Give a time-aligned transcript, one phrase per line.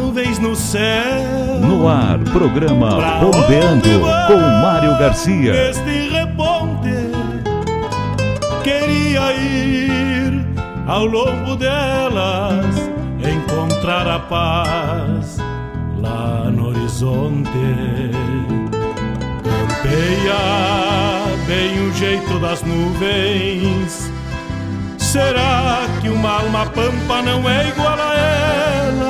[0.00, 1.60] nuvens no céu.
[1.60, 5.52] No ar, programa Bombeando com Mário Garcia.
[5.52, 6.90] Neste reponte,
[8.64, 10.46] queria ir
[10.86, 12.90] ao longo delas,
[13.22, 15.38] encontrar a paz
[15.98, 17.50] lá no horizonte.
[19.42, 20.40] Campeia
[21.46, 24.10] bem o jeito das nuvens.
[24.96, 29.09] Será que uma alma pampa não é igual a ela?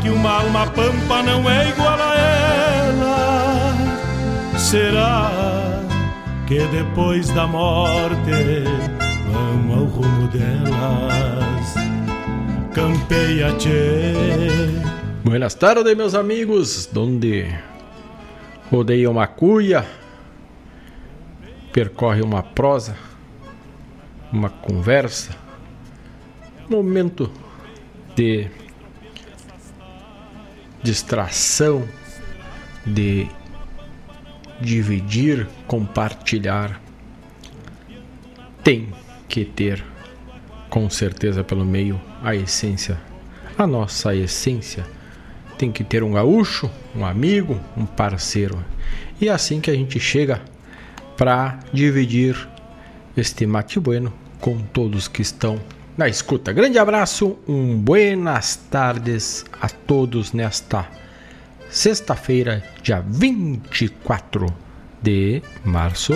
[0.00, 3.74] que uma alma pampa não é igual a ela?
[4.58, 5.30] Será
[6.46, 8.64] que depois da morte
[9.30, 11.74] vamos ao rumo delas?
[12.74, 14.14] Campeia, tchê.
[15.22, 17.46] Buenas tardes, meus amigos, donde
[18.70, 19.84] rodeia uma cuia,
[21.72, 22.96] percorre uma prosa,
[24.32, 25.36] uma conversa,
[26.68, 27.30] momento
[28.16, 28.48] de
[30.82, 31.86] distração,
[32.86, 33.28] de
[34.60, 36.80] dividir, compartilhar.
[38.62, 38.92] Tem
[39.28, 39.84] que ter
[40.68, 42.98] com certeza pelo meio a essência,
[43.56, 44.86] a nossa essência.
[45.58, 48.64] Tem que ter um gaúcho, um amigo, um parceiro.
[49.20, 50.40] E é assim que a gente chega
[51.16, 52.48] para dividir
[53.16, 55.60] este mate bueno com todos que estão
[56.00, 56.50] na escuta.
[56.50, 60.88] Grande abraço, um buenas tardes a todos nesta
[61.68, 64.46] sexta-feira, dia 24
[65.02, 66.14] de março.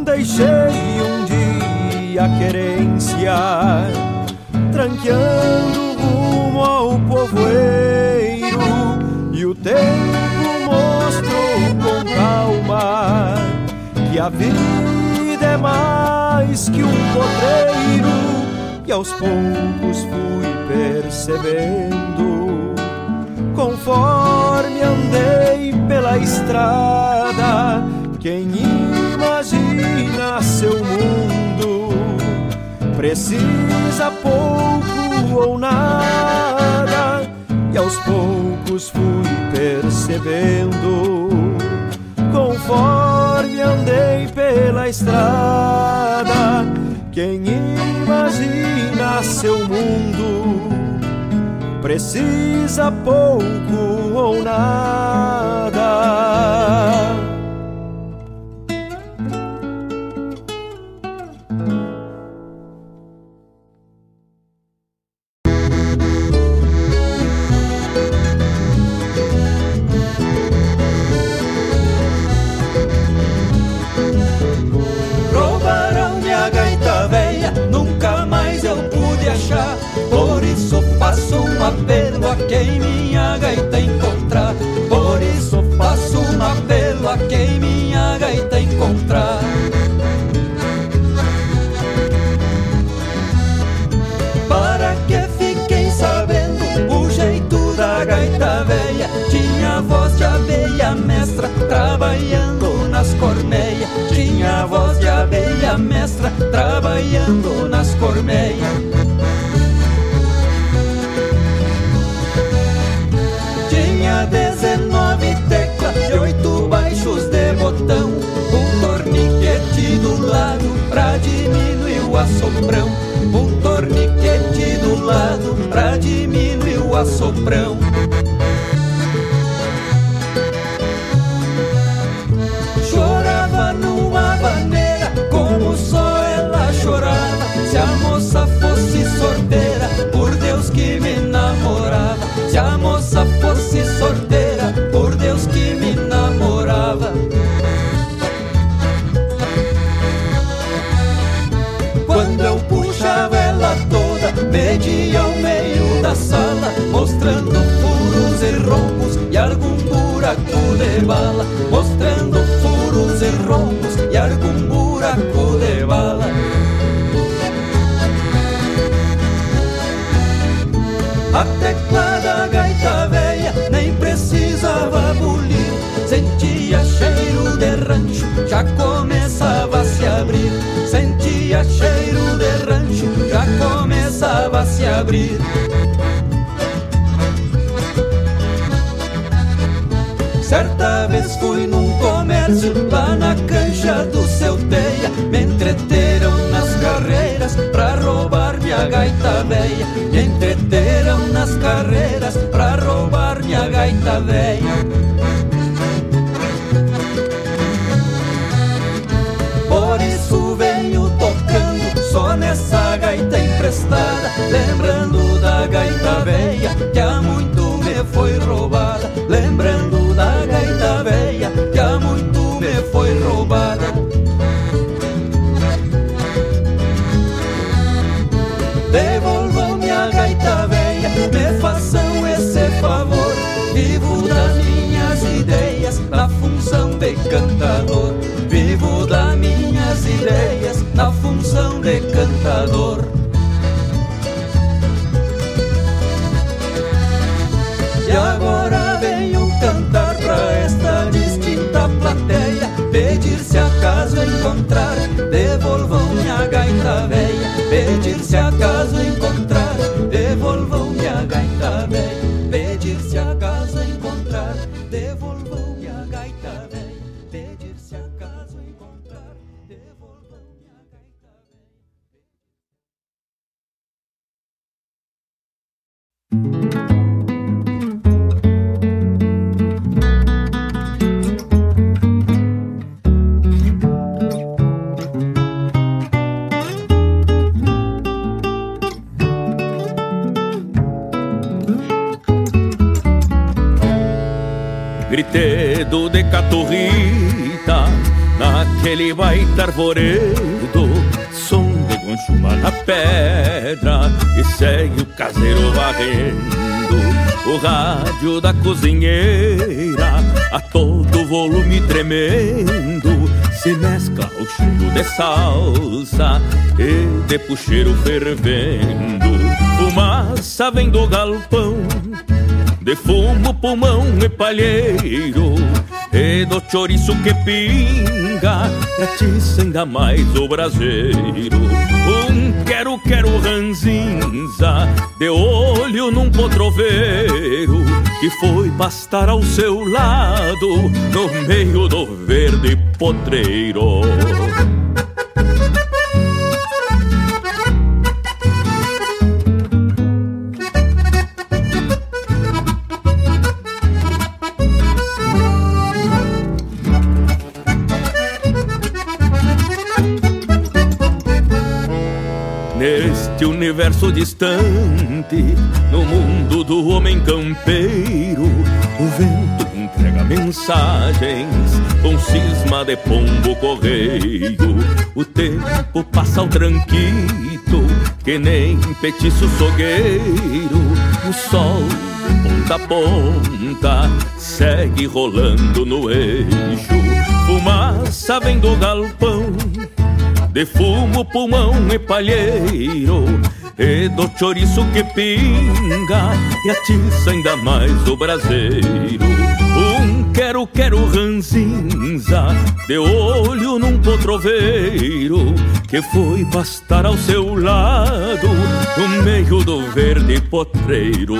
[0.00, 3.36] Deixei um dia a querência
[4.72, 8.58] tranqueando rumo ao povoeiro
[9.32, 10.33] e o tempo
[10.74, 13.34] mostrou com calma
[14.10, 18.12] que a vida é mais que um potreiro.
[18.86, 22.74] E aos poucos fui percebendo,
[23.54, 27.82] conforme andei pela estrada,
[28.20, 28.46] quem
[29.14, 31.94] imagina seu mundo
[32.96, 36.53] precisa pouco ou nada
[37.74, 39.02] e aos poucos fui
[39.52, 41.28] percebendo,
[42.32, 46.64] conforme andei pela estrada,
[47.10, 47.42] quem
[48.04, 50.70] imagina seu mundo
[51.82, 55.74] precisa pouco ou nada.
[106.50, 108.94] Trabalhando nas cormeias.
[114.26, 118.08] dezenove teclas e oito baixos de botão.
[118.08, 122.88] Um torniquete do lado pra diminuir o assoprão.
[123.32, 127.76] Um torniquete do lado pra diminuir o assoprão.
[160.34, 166.24] Buraco de bala, mostrando furos e rombos e algum buraco de bala.
[171.32, 175.54] A tecla da gaita velha nem precisava bulir.
[176.06, 180.52] Sentia cheiro de rancho, já começava a se abrir.
[180.88, 185.43] Sentia cheiro de rancho, já começava a se abrir.
[192.90, 195.08] Lá na cancha do seu teia.
[195.30, 199.86] Me entreteram nas carreiras pra roubar minha gaita velha.
[200.12, 204.84] Me entreteram nas carreiras pra roubar minha gaita velha.
[209.68, 217.13] Por isso venho tocando só nessa gaita emprestada, lembrando da gaita velha que há
[223.18, 223.92] roubada.
[228.90, 233.32] Devolvam minha gaita velha, me façam esse favor.
[233.74, 238.14] Vivo das minhas ideias na função de cantador.
[238.48, 243.00] Vivo das minhas ideias na função de cantador.
[248.06, 252.43] E agora venho cantar pra esta distinta plateia.
[253.84, 254.96] Acaso encontrar,
[255.30, 257.23] devolvam minha gaita velha
[299.54, 300.88] baita arvoredo,
[301.32, 306.54] som de gonchuma na pedra e segue o caseiro varrendo
[307.46, 310.14] o rádio da cozinheira
[310.50, 316.40] a todo volume tremendo se mescla o cheiro de salsa
[316.78, 319.24] e de puxeiro fervendo.
[319.78, 321.76] Fumaça vem do galpão
[322.82, 325.54] de fumo, pulmão e palheiro
[326.46, 328.70] do chouriço que pinga
[329.02, 331.18] Atiça ainda mais o braseiro.
[331.18, 337.84] Um quero, quero ranzinza De olho num potroveiro
[338.20, 344.02] Que foi pastar ao seu lado No meio do verde potreiro
[363.94, 365.56] universo distante,
[365.90, 374.76] no mundo do homem campeiro, o vento entrega mensagens com cisma de pombo correio.
[375.14, 377.84] O tempo passa ao tranquito,
[378.24, 380.80] que nem petiço sogueiro.
[381.28, 381.82] O sol
[382.42, 386.48] ponta a ponta segue rolando no eixo.
[387.46, 389.52] Fumaça vem do galpão
[390.52, 393.24] de fumo, pulmão e palheiro
[393.78, 396.32] E do chouriço que pinga
[396.64, 399.24] E atiça ainda mais o braseiro.
[399.76, 402.46] Um quero, quero ranzinza
[402.86, 405.54] De olho num potroveiro
[405.88, 408.48] Que foi pastar ao seu lado
[408.96, 411.36] No meio do verde potreiro.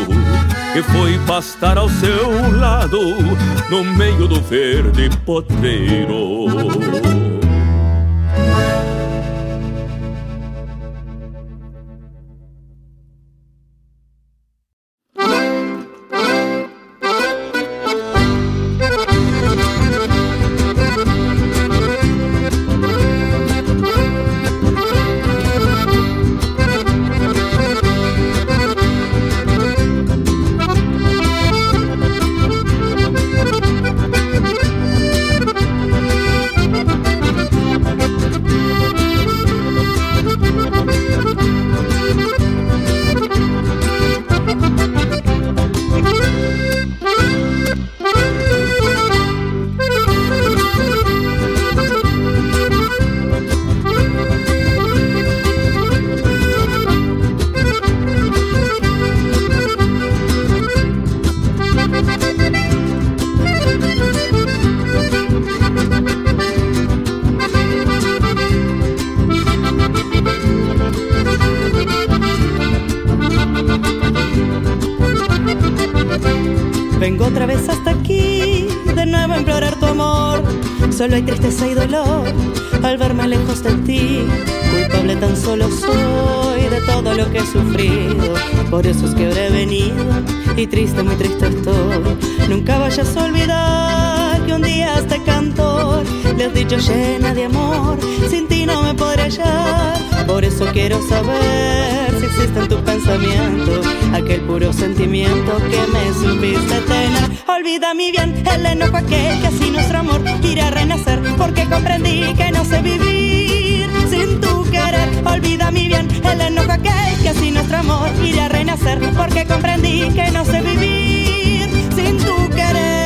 [0.72, 2.98] Que foi pastar ao seu lado
[3.70, 7.23] No meio do verde potreiro
[80.96, 82.22] Solo hay tristeza y dolor
[82.84, 84.20] al verme lejos de ti.
[84.70, 88.34] Culpable tan solo soy de todo lo que he sufrido.
[88.70, 90.04] Por eso es que habré venido
[90.56, 92.16] y triste, muy triste estoy.
[92.48, 96.04] Nunca vayas a olvidar que un día este cantor
[96.36, 97.98] le has dicho llena de amor.
[98.30, 100.13] Sin ti no me podré hallar.
[100.26, 103.80] Por eso quiero saber si existe en tu pensamiento
[104.12, 107.30] aquel puro sentimiento que me supiste tener.
[107.46, 112.34] Olvida mi bien el enojo aquel que así nuestro amor irá a renacer, porque comprendí
[112.34, 115.08] que no sé vivir sin tu querer.
[115.24, 120.10] Olvida mi bien el enojo aquel que así nuestro amor irá a renacer, porque comprendí
[120.10, 123.04] que no sé vivir sin tu querer.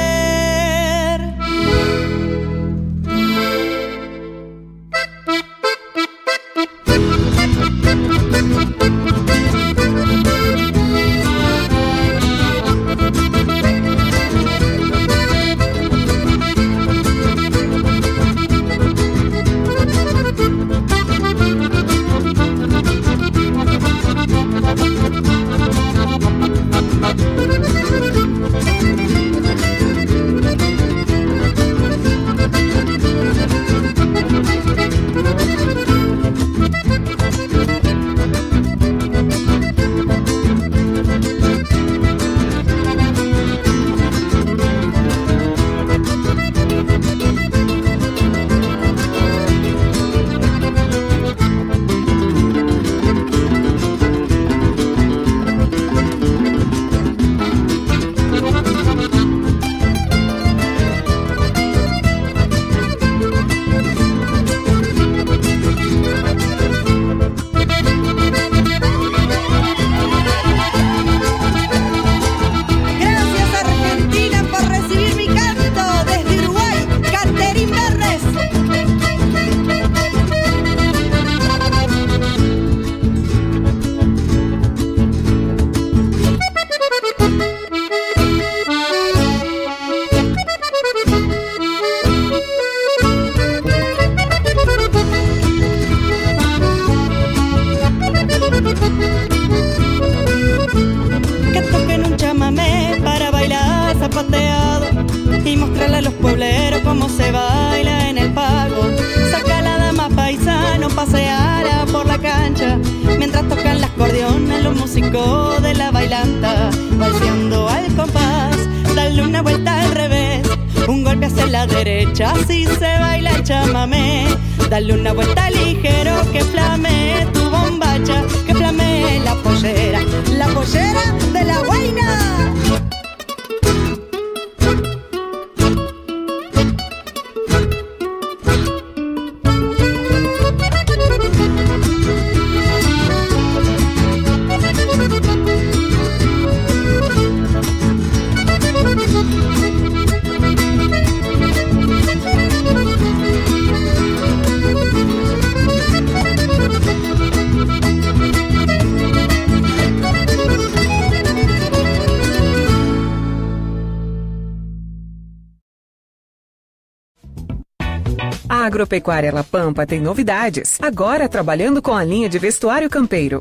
[168.78, 170.78] Agropecuária La Pampa tem novidades.
[170.80, 173.40] Agora trabalhando com a linha de vestuário campeiro.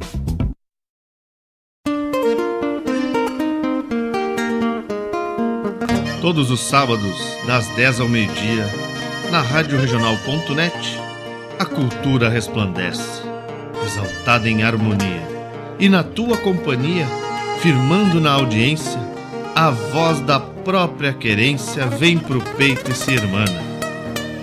[6.20, 8.66] Todos os sábados, das 10 ao meio-dia,
[9.32, 11.00] na Rádio Regional.net,
[11.60, 13.22] a cultura resplandece,
[13.86, 15.22] exaltada em harmonia.
[15.80, 17.06] E na tua companhia,
[17.62, 19.00] firmando na audiência,
[19.54, 23.77] a voz da própria querência vem pro peito e se irmana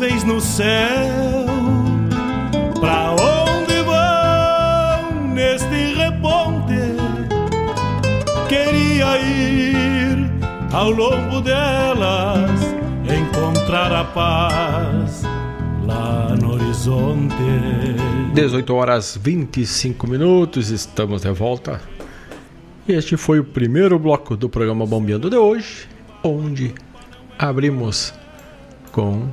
[0.00, 1.44] Nuvens no céu.
[2.80, 6.96] Pra onde vão neste reponte?
[8.48, 10.30] Queria ir
[10.72, 12.50] ao longo delas,
[13.04, 15.22] encontrar a paz
[15.84, 17.34] lá no horizonte.
[18.32, 21.78] 18 horas 25 minutos, estamos de volta.
[22.88, 25.86] Este foi o primeiro bloco do programa Bombeando de hoje,
[26.24, 26.72] onde
[27.38, 28.14] abrimos
[28.92, 29.28] com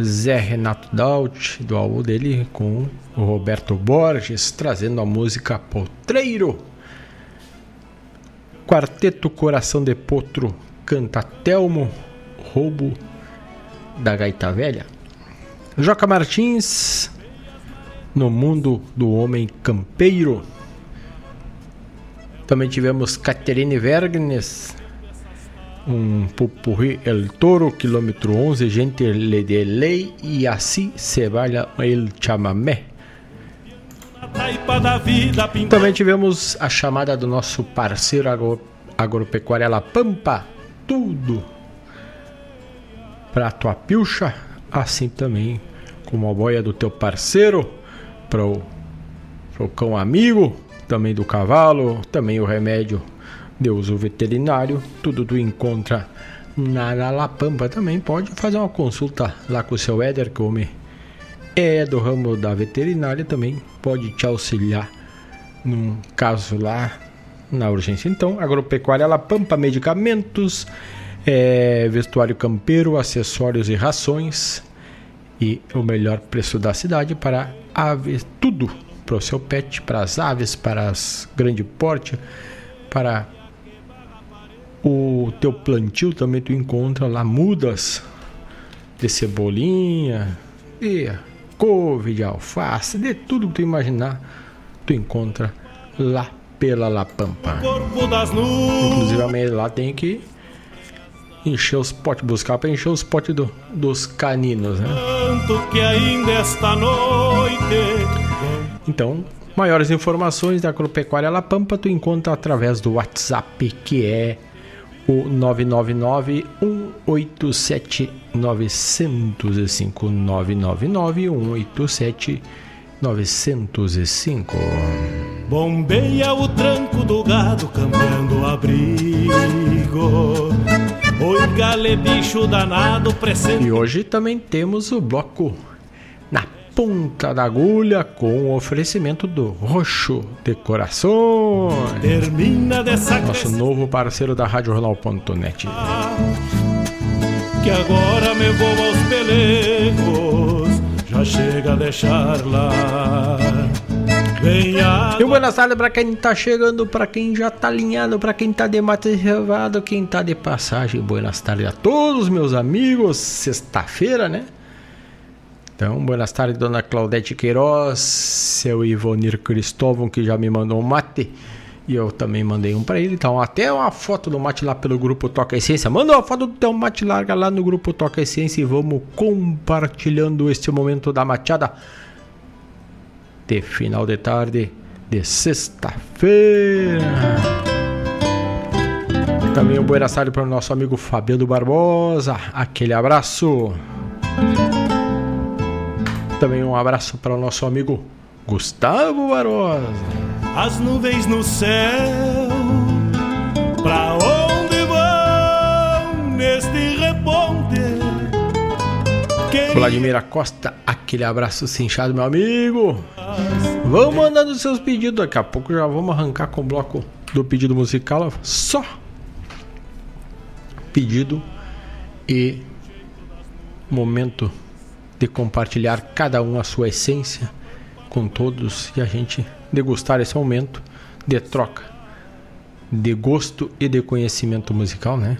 [0.00, 6.58] Zé Renato Daut, do álbum dele, com o Roberto Borges, trazendo a música Potreiro.
[8.66, 10.54] Quarteto Coração de Potro
[10.86, 11.90] canta Telmo,
[12.54, 12.94] Roubo
[13.98, 14.86] da Gaita Velha.
[15.76, 17.10] Joca Martins,
[18.14, 20.42] No Mundo do Homem Campeiro.
[22.46, 24.74] Também tivemos Caterine Vergnes,
[25.86, 32.84] um pupurri El Toro, quilômetro 11, gente de lei e assim se baila el chamamé.
[35.68, 38.60] Também tivemos a chamada do nosso parceiro agro,
[38.96, 40.46] agropecuária La Pampa,
[40.86, 41.44] tudo
[43.32, 44.34] para tua pilcha,
[44.70, 45.60] assim também
[46.06, 47.68] como a boia do teu parceiro,
[48.28, 48.62] para o
[49.74, 50.54] cão amigo,
[50.86, 53.02] também do cavalo, também o remédio
[53.62, 56.08] de uso veterinário, tudo tu encontra
[56.56, 57.68] na La Pampa.
[57.68, 60.68] Também pode fazer uma consulta lá com o seu Éder, que homem
[61.54, 64.90] é do ramo da veterinária, também pode te auxiliar
[65.64, 66.92] num caso lá
[67.50, 68.08] na urgência.
[68.08, 70.66] Então, agropecuária La Pampa, medicamentos,
[71.26, 74.62] é, vestuário campeiro, acessórios e rações
[75.40, 78.70] e o melhor preço da cidade para aves, tudo
[79.04, 82.18] para o seu pet, para as aves, para as grande porte,
[82.90, 83.26] para
[84.84, 88.02] o teu plantio também tu encontra lá mudas
[88.98, 90.36] de cebolinha,
[90.80, 91.10] de
[91.56, 94.20] couve, de alface, de tudo que tu imaginar,
[94.84, 95.54] tu encontra
[95.98, 97.60] lá pela La Pampa.
[98.92, 100.20] Inclusive a lá tem que
[101.44, 104.86] encher os potes, buscar para encher os potes do, dos caninos, né?
[108.86, 109.24] Então,
[109.56, 114.38] maiores informações da Agropecuária La Pampa tu encontra através do WhatsApp que é
[115.08, 116.44] o 999
[117.06, 122.42] 187 905 999 187
[123.00, 124.56] 905
[125.48, 130.48] Bombeia o tranco do gado, cambiando o abrigo.
[131.20, 133.64] Oi, gale bicho danado, presente.
[133.64, 135.54] E hoje também temos o bloco
[136.74, 142.00] ponta da agulha com o oferecimento do Roxo Decorações.
[142.00, 145.68] Termina dessa Nosso novo parceiro da Rádio Jornal.net.
[147.62, 153.38] Que agora me vou aos pelegos, já chega a deixar lá.
[155.20, 158.66] E boa tarde para quem tá chegando, para quem já tá alinhado, para quem tá
[158.66, 161.00] de mate reservado, quem tá de passagem.
[161.00, 163.18] Boas tardes a todos, meus amigos.
[163.18, 164.44] Sexta-feira, né?
[165.82, 171.28] Então, boas tardes, dona Claudete Queiroz, seu Ivonir Cristóvão, que já me mandou um mate.
[171.88, 173.14] E eu também mandei um para ele.
[173.14, 175.90] Então, até uma foto do mate lá pelo grupo Toca Essência.
[175.90, 180.48] Manda uma foto do teu mate larga lá no grupo Toca Essência e vamos compartilhando
[180.48, 181.72] este momento da machada
[183.48, 184.70] de final de tarde
[185.10, 187.00] de sexta-feira.
[189.52, 192.36] Também um boa tarde para o nosso amigo Fabiano Barbosa.
[192.52, 193.74] Aquele abraço.
[196.42, 198.02] Também um abraço para o nosso amigo
[198.48, 199.86] Gustavo Barbosa.
[200.56, 202.48] As nuvens no céu,
[203.80, 207.80] pra onde vão neste reponte?
[209.72, 212.98] Vladimir Costa, aquele abraço cinchado, meu amigo.
[213.84, 217.72] Vamos mandando seus pedidos, daqui a pouco já vamos arrancar com o bloco do pedido
[217.72, 218.32] musical.
[218.42, 218.84] Só
[220.92, 221.40] pedido
[222.28, 222.60] e
[223.88, 224.50] momento
[225.22, 227.48] de compartilhar cada um a sua essência
[228.10, 230.82] com todos e a gente degustar esse momento
[231.24, 231.84] de troca
[232.90, 235.38] de gosto e de conhecimento musical, né?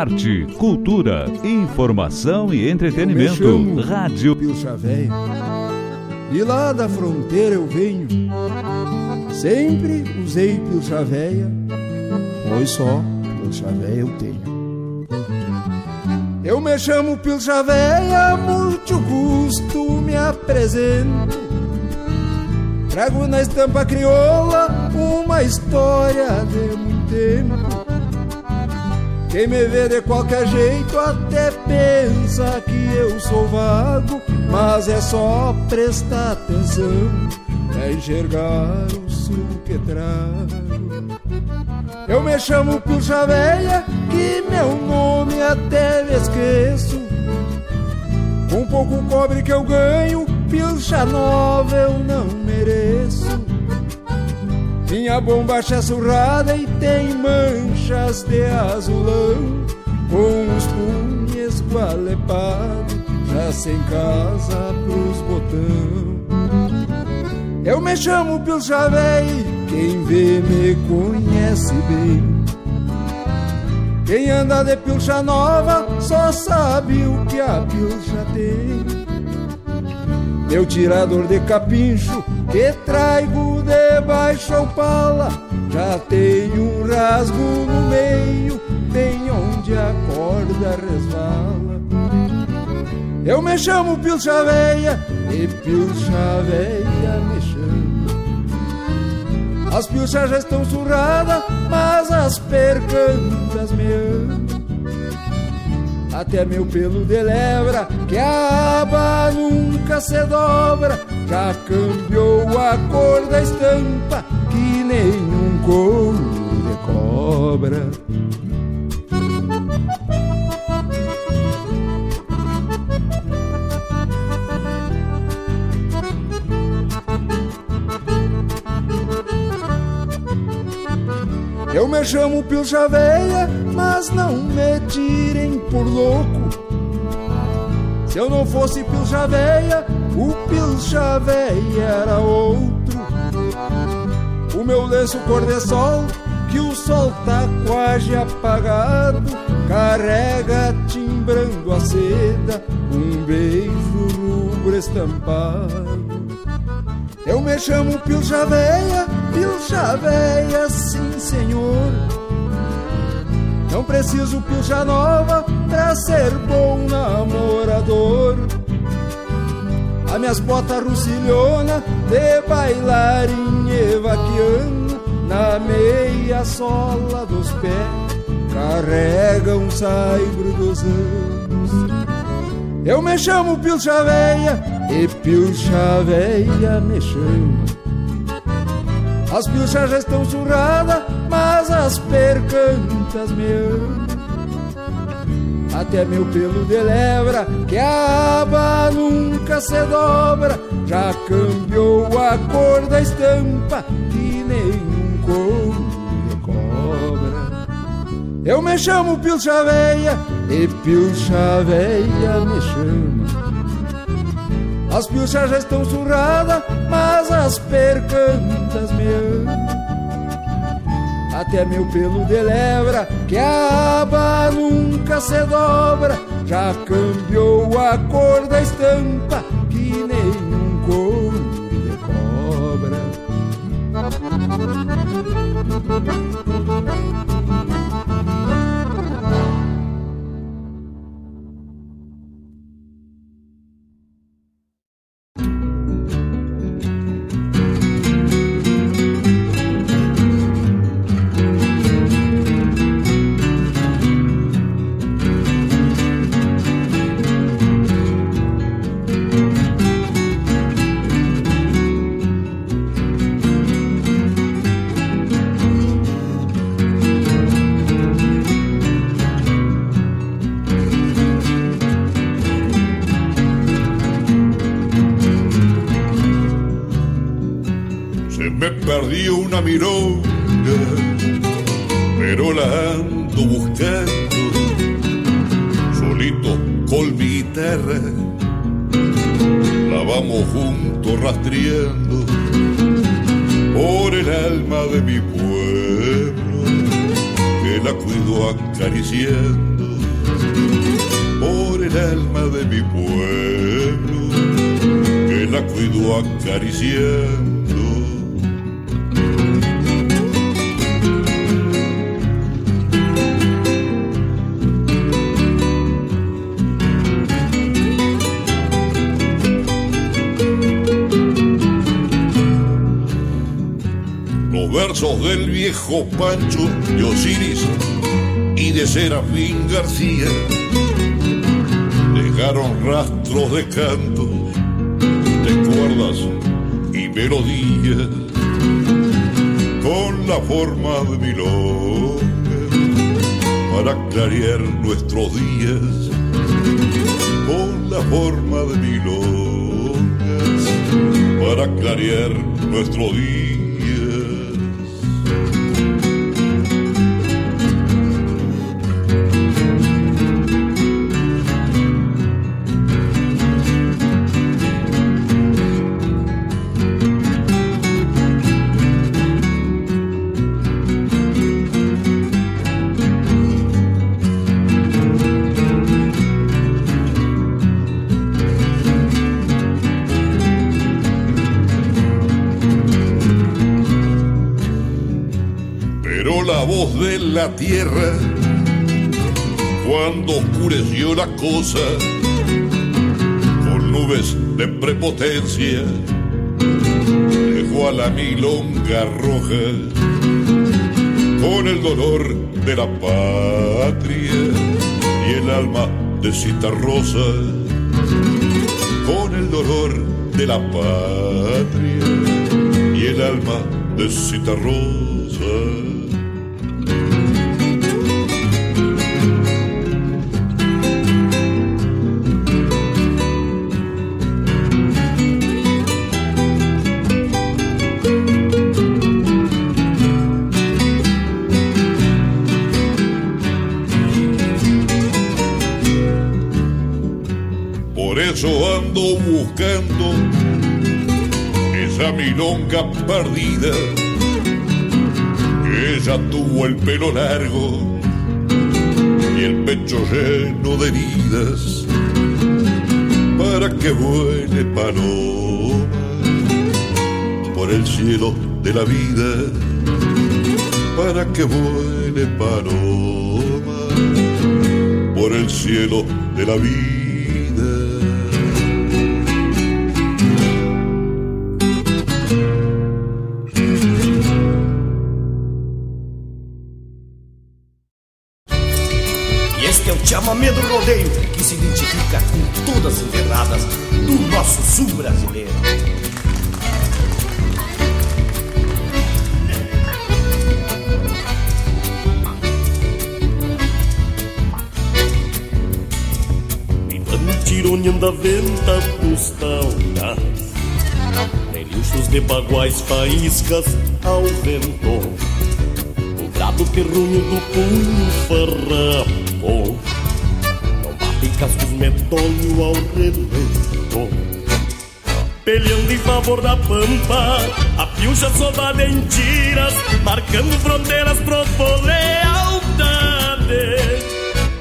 [0.00, 3.74] Arte, cultura, informação e entretenimento.
[3.82, 5.10] Rádio Pilcha Véia.
[6.32, 8.08] E lá da fronteira eu venho.
[9.30, 11.52] Sempre usei pilcha véia,
[12.48, 13.04] pois só
[13.42, 15.06] pilcha véia eu tenho.
[16.44, 21.38] Eu me chamo pilcha véia, muito custo me apresento.
[22.88, 27.69] Trago na estampa crioula uma história de muito tempo.
[29.30, 35.54] Quem me vê de qualquer jeito até pensa que eu sou vago, mas é só
[35.68, 37.08] prestar atenção
[37.72, 41.20] pra enxergar o suco que trago.
[42.08, 47.00] Eu me chamo Pilcha Véia, que meu nome até me esqueço.
[48.50, 53.49] Com pouco cobre que eu ganho, pilcha nova eu não mereço.
[54.90, 59.64] Minha bombacha é surrada e tem manchas de azulão
[60.10, 62.96] Com os punhos gualepados
[63.32, 66.20] Já sem casa pros botão.
[67.64, 72.44] Eu me chamo Pilcha Véi Quem vê me conhece bem.
[74.04, 79.00] Quem anda de pilcha nova Só sabe o que a pilcha tem.
[80.48, 85.28] Meu tirador de capincho que traigo debaixo ao pala
[85.70, 88.60] Já tem um rasgo no meio
[88.92, 91.80] Bem onde a corda resvala.
[93.24, 94.98] Eu me chamo Pilcha Véia
[95.30, 98.10] E Pilcha Véia me chama.
[99.76, 104.40] As pilchas já estão surradas Mas as percantas me amam.
[106.12, 110.98] Até meu pelo de lebra, que a aba nunca se dobra,
[111.30, 116.18] já cambiou a cor da estampa, que nenhum couro
[116.66, 117.88] de cobra.
[131.72, 136.50] Eu me chamo Pilcha Véia, mas não me tirem por louco.
[138.08, 143.00] Se eu não fosse Pilcha Véia, o Pilcha Véia era outro.
[144.58, 146.04] O meu lenço cor de sol,
[146.50, 149.22] que o sol tá quase apagado,
[149.68, 153.70] carrega timbrando a seda, um beijo
[154.16, 156.00] rubro estampado.
[157.26, 161.92] Eu me chamo Pilcha Véia, Pilcha Véia, sim senhor.
[163.70, 168.36] Não preciso pilcha nova pra ser bom namorador.
[170.10, 178.20] As minhas botas russilhona de bailarinha vaquiano na meia sola dos pés
[178.52, 181.70] carrega um saibro dos anos.
[182.84, 187.64] Eu me chamo Pilcha Véia e Pilcha Véia me chama.
[189.32, 194.09] As pilchas já estão surradas, mas as percantas me amam.
[195.80, 202.86] Até meu pelo de lebra, que a aba nunca se dobra, já cambiou a cor
[202.86, 205.86] da estampa, que nenhum couro
[206.28, 207.66] de cobra.
[208.44, 210.18] Eu me chamo Pilcha Véia,
[210.50, 213.20] e Pilcha Véia me chama.
[214.94, 219.69] As pilchas já estão surradas, mas as percantas me amam.
[221.32, 228.46] Até meu pelo de lebra, que a aba nunca se dobra, já cambiou a cor
[228.46, 231.38] da estampa, que nenhum couro
[231.70, 232.98] de cobra.
[406.40, 407.18] De cita rosa,
[409.06, 412.06] con el dolor de la patria
[412.94, 413.60] y el alma
[413.96, 414.99] de cita rosa.
[438.80, 440.14] Ando buscando
[441.74, 443.74] esa milonga perdida
[446.04, 448.00] ya tuvo el pelo largo
[449.36, 451.86] y el pecho lleno de heridas
[453.38, 455.86] para que vuele paloma
[457.54, 459.30] por el cielo de la vida
[460.96, 463.80] para que vuele paloma
[465.14, 466.04] por el cielo
[466.36, 466.99] de la vida.
[485.00, 485.50] Brasileiro.
[497.44, 500.18] tironeando a venta dos taunas
[501.52, 503.64] Relinchos de baguais faíscas
[504.04, 504.88] ao vento.
[506.22, 509.76] O brado terrunho do punho farrapo
[510.84, 513.79] Não bate cascos medonho ao relento
[515.50, 517.38] Peleando em favor da pampa
[517.76, 519.74] A piucha soldada em tiras
[520.04, 521.38] Marcando fronteiras pro
[521.84, 522.60] lealdade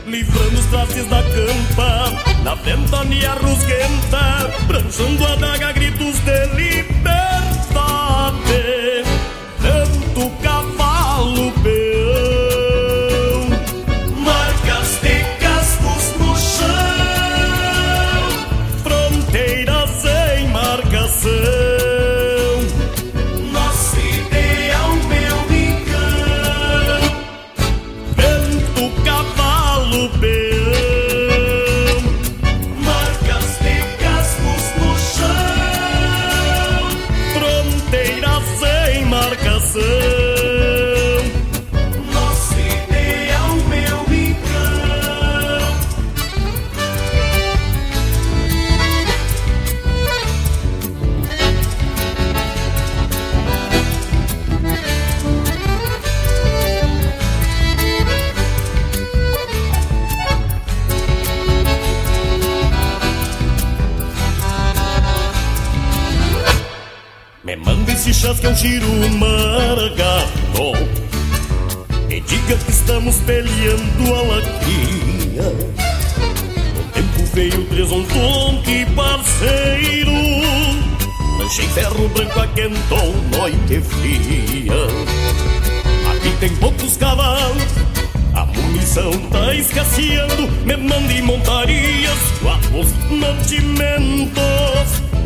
[0.07, 7.28] livrando os traces da campa, na ventania rusguenta, pranchando a daga gritos de liberdade.
[86.11, 87.63] Aqui tem poucos cavalos,
[88.33, 90.47] a munição tá escasseando.
[90.65, 94.39] Me mande montarias, guapos mantimentos.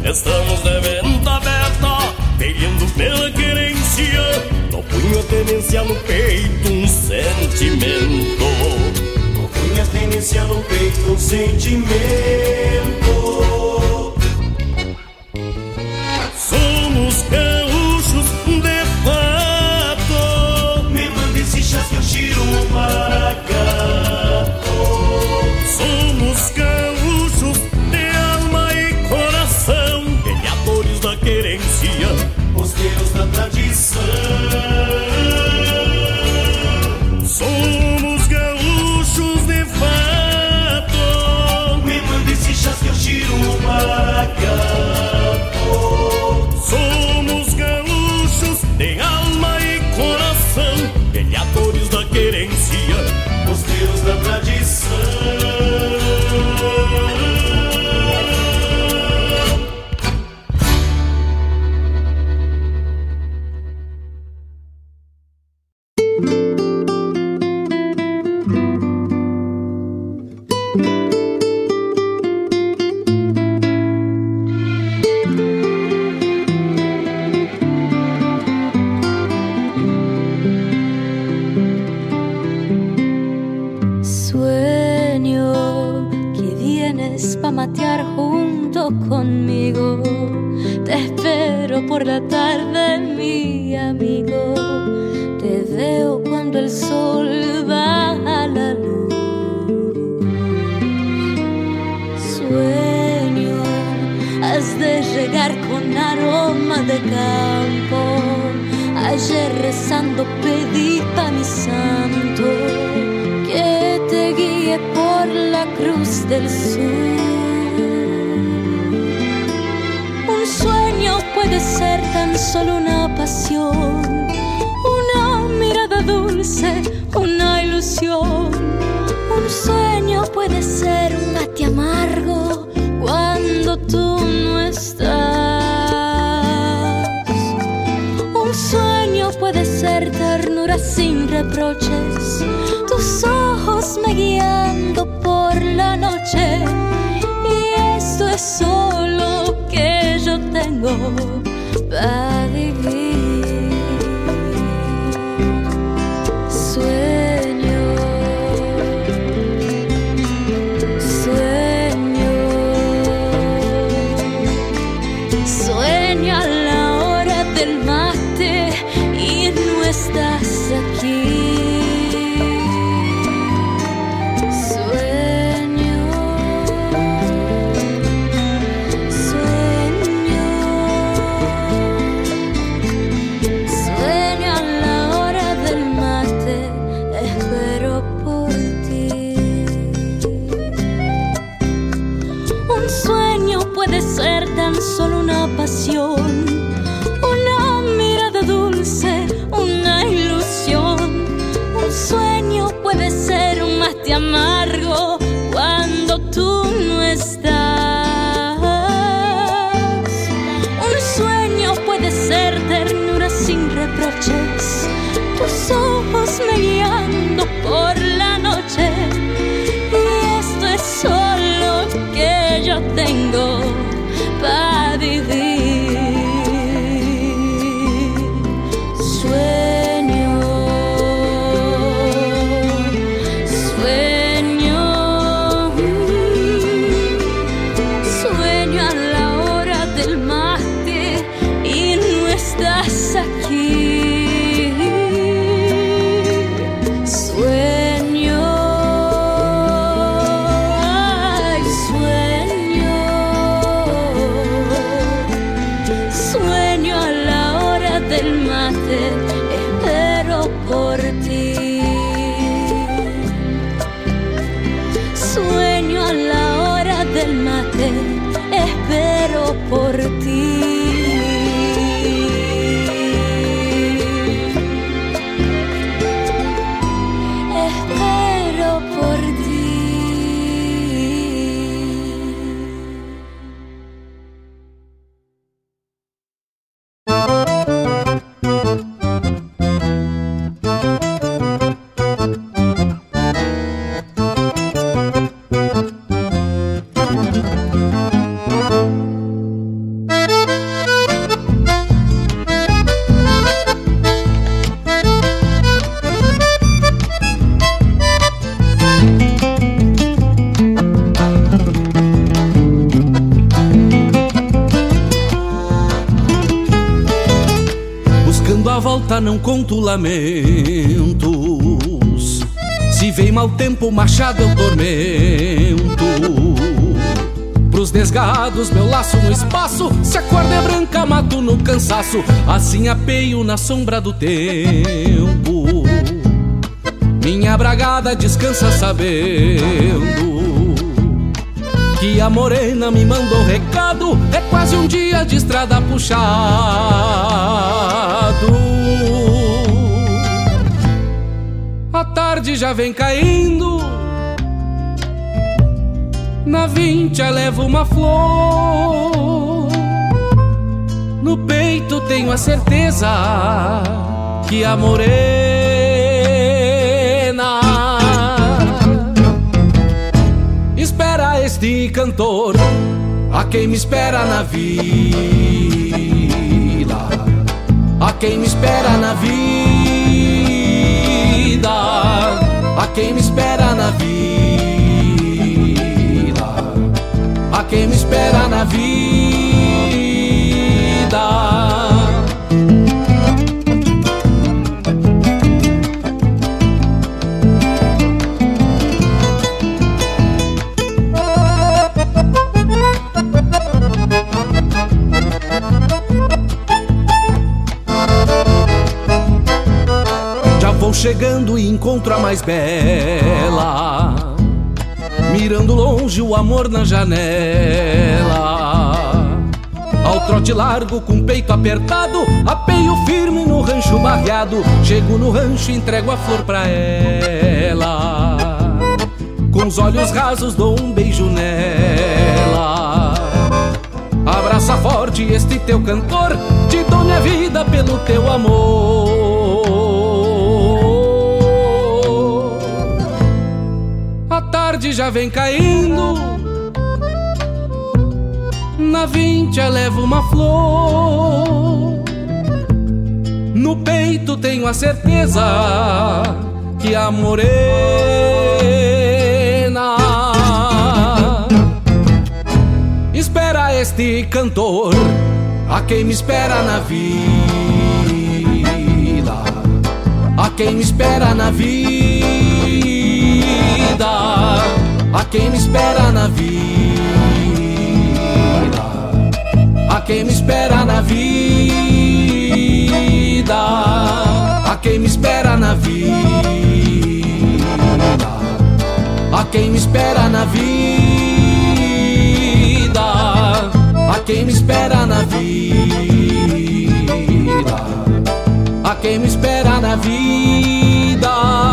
[0.03, 4.21] Estamos de venda aberta, pedindo pela querência.
[4.71, 8.43] No punho a tenência no peito, um sentimento.
[9.33, 12.22] No punho a tenência no peito, um sentimento.
[319.93, 321.21] Lamentos.
[322.91, 326.03] Se vem mau tempo, machado eu tormento.
[327.69, 329.91] Pros desgarrados, meu laço no espaço.
[330.03, 332.23] Se a corda é branca, mato no cansaço.
[332.47, 335.83] Assim apeio na sombra do tempo.
[337.23, 340.23] Minha bragada descansa sabendo
[341.99, 344.17] que a morena me mandou recado.
[344.33, 346.23] É quase um dia de estrada puxado.
[352.43, 353.79] Tarde já vem caindo.
[356.45, 359.69] Na vincha levo uma flor.
[361.21, 363.07] No peito tenho a certeza
[364.49, 365.23] que a morena
[371.43, 372.55] este cantor
[373.33, 374.69] a quem me espera na vila,
[377.99, 379.62] a quem me espera na vida,
[382.77, 384.13] a quem me espera na vila,
[387.51, 388.83] a quem me espera na vida.
[411.03, 414.15] Chegando e encontro a mais bela.
[415.33, 418.53] Mirando longe o amor na janela.
[420.05, 424.63] Ao trote largo, com peito apertado, apeio firme no rancho barreado.
[424.81, 428.37] Chego no rancho e entrego a flor pra ela.
[429.51, 433.13] Com os olhos rasos, dou um beijo nela.
[434.25, 436.37] Abraça forte este teu cantor,
[436.69, 439.22] te dou minha vida pelo teu amor.
[444.83, 446.13] Tarde já vem caindo.
[448.77, 452.03] Na vincha levo uma flor.
[453.55, 455.41] No peito tenho a certeza
[456.79, 457.55] que a morena
[463.13, 464.93] espera este cantor,
[465.69, 467.31] a quem me espera na vida,
[470.37, 472.42] a quem me espera na vida
[475.13, 477.03] a quem me espera na vida,
[479.89, 481.93] a quem me espera na vida,
[484.65, 486.37] a quem me espera na vida,
[489.31, 490.73] a quem me espera na vida,
[494.11, 496.25] a quem me espera na vida,
[498.83, 501.72] a quem me espera na vida.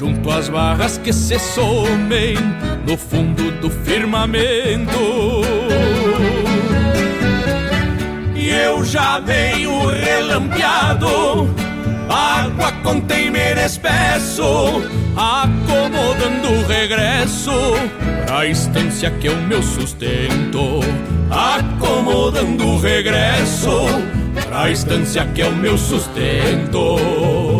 [0.00, 2.34] junto às barras que se somem
[2.86, 4.98] no fundo do firmamento.
[8.34, 11.54] E eu já venho relampeado,
[12.08, 14.82] água com temer espesso,
[15.14, 17.52] acomodando o regresso
[18.24, 20.80] pra estância que é o meu sustento,
[21.30, 23.82] acomodando o regresso
[24.48, 27.59] pra estância que é o meu sustento.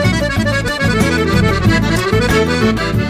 [0.00, 0.30] Boa.
[2.92, 3.09] as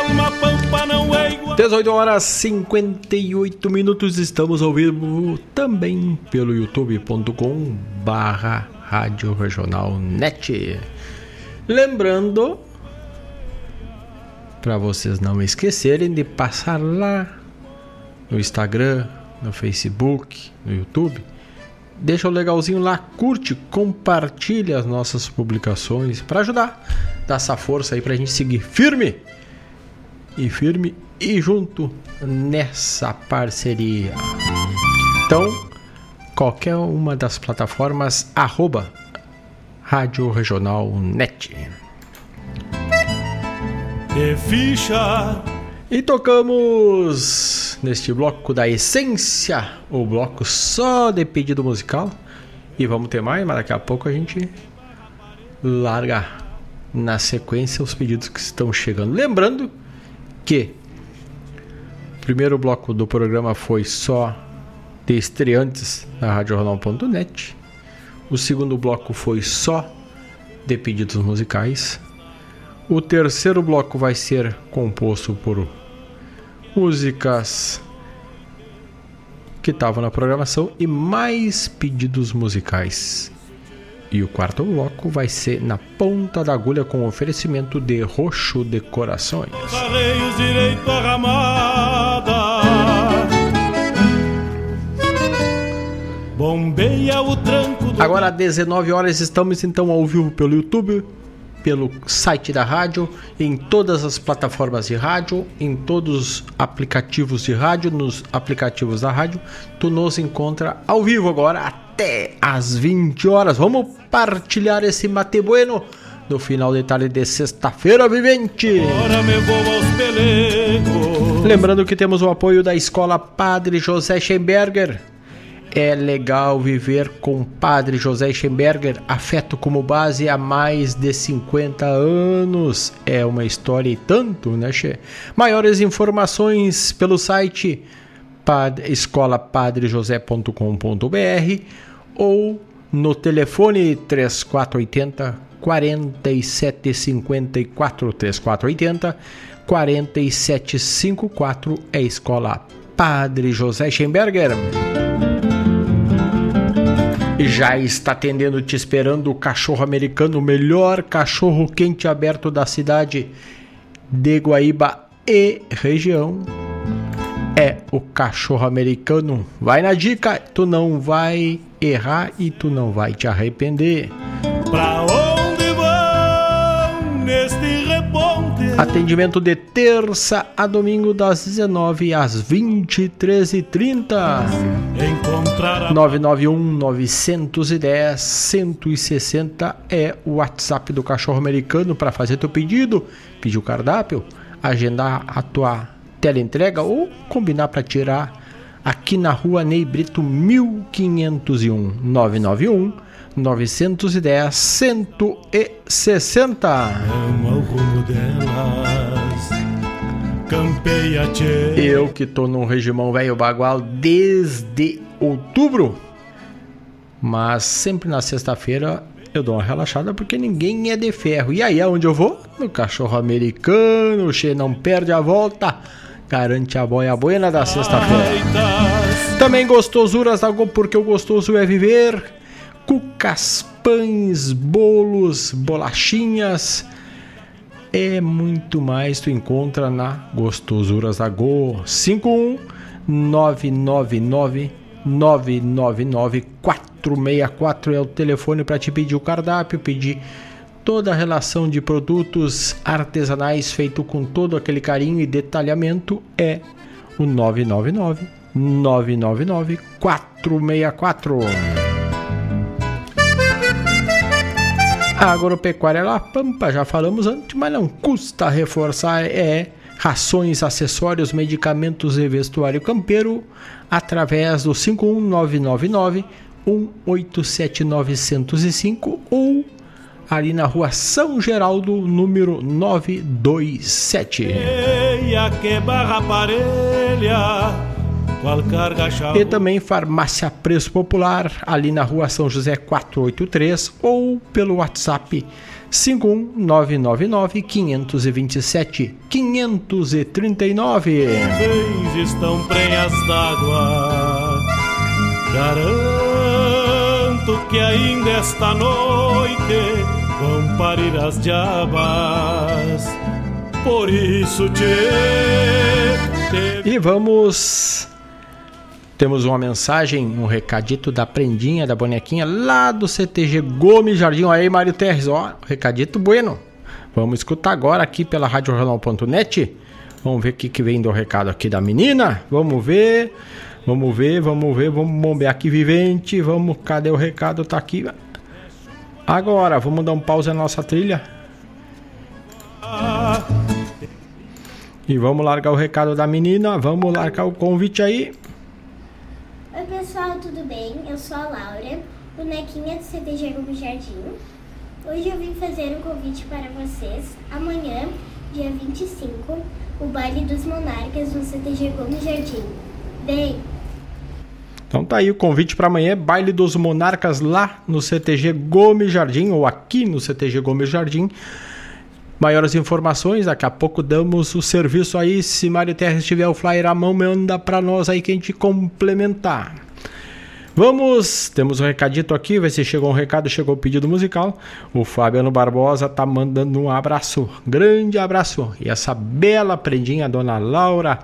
[1.55, 7.75] 18 horas 58 minutos, estamos ao vivo também pelo youtube.com
[8.05, 10.79] barra Rádio Regional Net.
[11.67, 12.57] Lembrando,
[14.61, 17.27] para vocês não esquecerem de passar lá
[18.29, 19.05] no Instagram,
[19.41, 21.21] no Facebook, no YouTube,
[21.97, 26.83] deixa o legalzinho lá, curte, compartilha as nossas publicações para ajudar,
[27.27, 29.17] dar essa força aí para a gente seguir firme.
[30.37, 34.13] E firme e junto nessa parceria.
[35.25, 35.47] Então,
[36.35, 38.91] qualquer uma das plataformas arroba
[39.83, 41.55] Rádio Regional Net.
[44.15, 45.43] De ficha.
[45.91, 52.09] E tocamos neste bloco da essência, o bloco só de pedido musical.
[52.79, 54.49] E vamos ter mais, mas daqui a pouco a gente
[55.63, 56.25] larga
[56.93, 59.13] na sequência os pedidos que estão chegando.
[59.13, 59.69] Lembrando
[60.43, 60.80] que
[62.21, 64.35] primeiro bloco do programa foi só
[65.05, 67.57] de estreantes na RadioJornal.net.
[68.29, 69.91] O segundo bloco foi só
[70.65, 71.99] de pedidos musicais.
[72.87, 75.67] O terceiro bloco vai ser composto por
[76.75, 77.81] músicas
[79.61, 83.31] que estavam na programação e mais pedidos musicais.
[84.11, 89.51] E o quarto bloco vai ser na ponta da agulha com oferecimento de roxo decorações.
[96.41, 101.05] Bombeia o tranco do Agora às 19 horas estamos então ao vivo pelo YouTube,
[101.63, 103.07] pelo site da rádio,
[103.39, 109.11] em todas as plataformas de rádio, em todos os aplicativos de rádio, nos aplicativos da
[109.11, 109.39] rádio.
[109.79, 113.59] Tu nos encontra ao vivo agora até às 20 horas.
[113.59, 115.83] Vamos partilhar esse mate bueno
[116.27, 118.81] no final de tarde de sexta-feira vivente.
[121.45, 125.11] Lembrando que temos o apoio da Escola Padre José Schemberger.
[125.73, 132.91] É legal viver com Padre José Schemberger, afeto como base há mais de 50 anos.
[133.05, 134.99] É uma história e tanto, né, Che?
[135.35, 137.83] Maiores informações pelo site
[138.83, 141.63] escolapadrejosé.com.br
[142.15, 142.61] ou
[142.91, 149.17] no telefone 3480 4754 3480
[149.65, 152.67] 4754 é Escola
[152.97, 154.51] Padre José Schemberger.
[157.47, 163.29] Já está atendendo, te esperando o cachorro americano, o melhor cachorro quente aberto da cidade
[164.11, 166.39] de Guaíba e região.
[167.55, 169.45] É o cachorro americano.
[169.59, 174.09] Vai na dica, tu não vai errar e tu não vai te arrepender.
[174.69, 178.60] Pra onde vão neste reponte?
[178.81, 184.41] Atendimento de terça a domingo das 19 às 23h30.
[184.95, 193.05] Encontrar a 991 910 160 é o WhatsApp do cachorro americano para fazer teu pedido,
[193.39, 194.23] pedir o cardápio,
[194.63, 195.87] agendar a tua
[196.19, 198.33] teleentrega ou combinar para tirar
[198.83, 202.93] aqui na rua Ney Brito 1501 991
[203.35, 206.67] 910 160.
[206.67, 209.49] Amo ao rumo delas.
[210.49, 211.73] Campeia, tchê.
[211.77, 215.95] Eu que tô num regimão velho bagual desde outubro,
[217.21, 219.03] mas sempre na sexta-feira
[219.33, 221.53] eu dou uma relaxada porque ninguém é de ferro.
[221.53, 222.37] E aí, aonde eu vou?
[222.59, 225.77] No cachorro americano, o Che não perde a volta,
[226.27, 228.25] garante a boia buena da sexta-feira.
[229.39, 232.40] Também gostosuras da Go, porque o gostoso é viver.
[232.91, 236.85] Cucas, pães, bolos, bolachinhas.
[237.93, 242.57] É muito mais tu encontra na Gostosuras da Go 51
[243.07, 244.71] 999
[245.05, 250.21] 999 464 é o telefone para te pedir o cardápio, pedir
[250.83, 256.59] toda a relação de produtos artesanais feito com todo aquele carinho e detalhamento é
[257.17, 261.90] o 999 999 464.
[265.21, 269.67] A agropecuária La Pampa, já falamos antes, mas não custa reforçar, é
[269.99, 273.43] rações, acessórios, medicamentos e vestuário campeiro
[273.89, 276.25] através do 51999
[276.65, 279.63] 187 905 ou
[280.27, 284.45] ali na rua São Geraldo, número 927.
[284.45, 287.91] Eia que barra parelha
[289.35, 295.45] E também Farmácia Preço Popular, ali na rua São José 483, ou pelo WhatsApp
[295.91, 301.27] 51999 527 539.
[301.27, 304.59] Nuvens estão prenhas d'água.
[305.53, 306.01] Garanto
[307.69, 310.05] que ainda esta noite
[310.39, 313.05] vão parir as diabas.
[313.83, 314.83] Por isso te.
[316.85, 318.07] E vamos
[319.21, 324.49] temos uma mensagem, um recadito da prendinha, da bonequinha lá do CTG Gomes Jardim.
[324.49, 326.57] Aí, Mário Terres, ó, recadito bueno.
[327.15, 329.77] Vamos escutar agora aqui pela RadioJornal.net.
[330.23, 332.41] Vamos ver o que, que vem do recado aqui da menina.
[332.49, 333.31] Vamos ver,
[333.85, 336.41] vamos ver, vamos ver, vamos bombear aqui vivente.
[336.41, 337.63] Vamos, cadê o recado?
[337.63, 338.03] Tá aqui.
[339.27, 341.21] Agora, vamos dar um pause na nossa trilha.
[345.07, 346.79] E vamos largar o recado da menina.
[346.79, 348.40] Vamos largar o convite aí.
[349.99, 350.95] Pessoal, tudo bem?
[351.09, 351.99] Eu sou a Laura,
[352.37, 354.23] bonequinha do CTG Gomes Jardim.
[355.05, 357.35] Hoje eu vim fazer um convite para vocês.
[357.51, 358.07] Amanhã,
[358.53, 359.61] dia 25,
[359.99, 362.63] o baile dos monarcas no CTG Gomes Jardim.
[363.25, 363.59] Vem!
[364.87, 369.49] Então tá aí o convite para amanhã, baile dos monarcas lá no CTG Gomes Jardim
[369.49, 371.29] ou aqui no CTG Gomes Jardim.
[372.41, 375.43] Maiores informações, daqui a pouco damos o serviço aí.
[375.43, 378.51] Se Mário Terres tiver o flyer à mão, manda para nós aí que a gente
[378.51, 379.75] complementar.
[380.75, 384.57] Vamos, temos um recadito aqui, vai se chegou um recado, chegou o pedido musical.
[384.91, 388.73] O Fabiano Barbosa tá mandando um abraço, grande abraço.
[388.81, 391.19] E essa bela prendinha, dona Laura,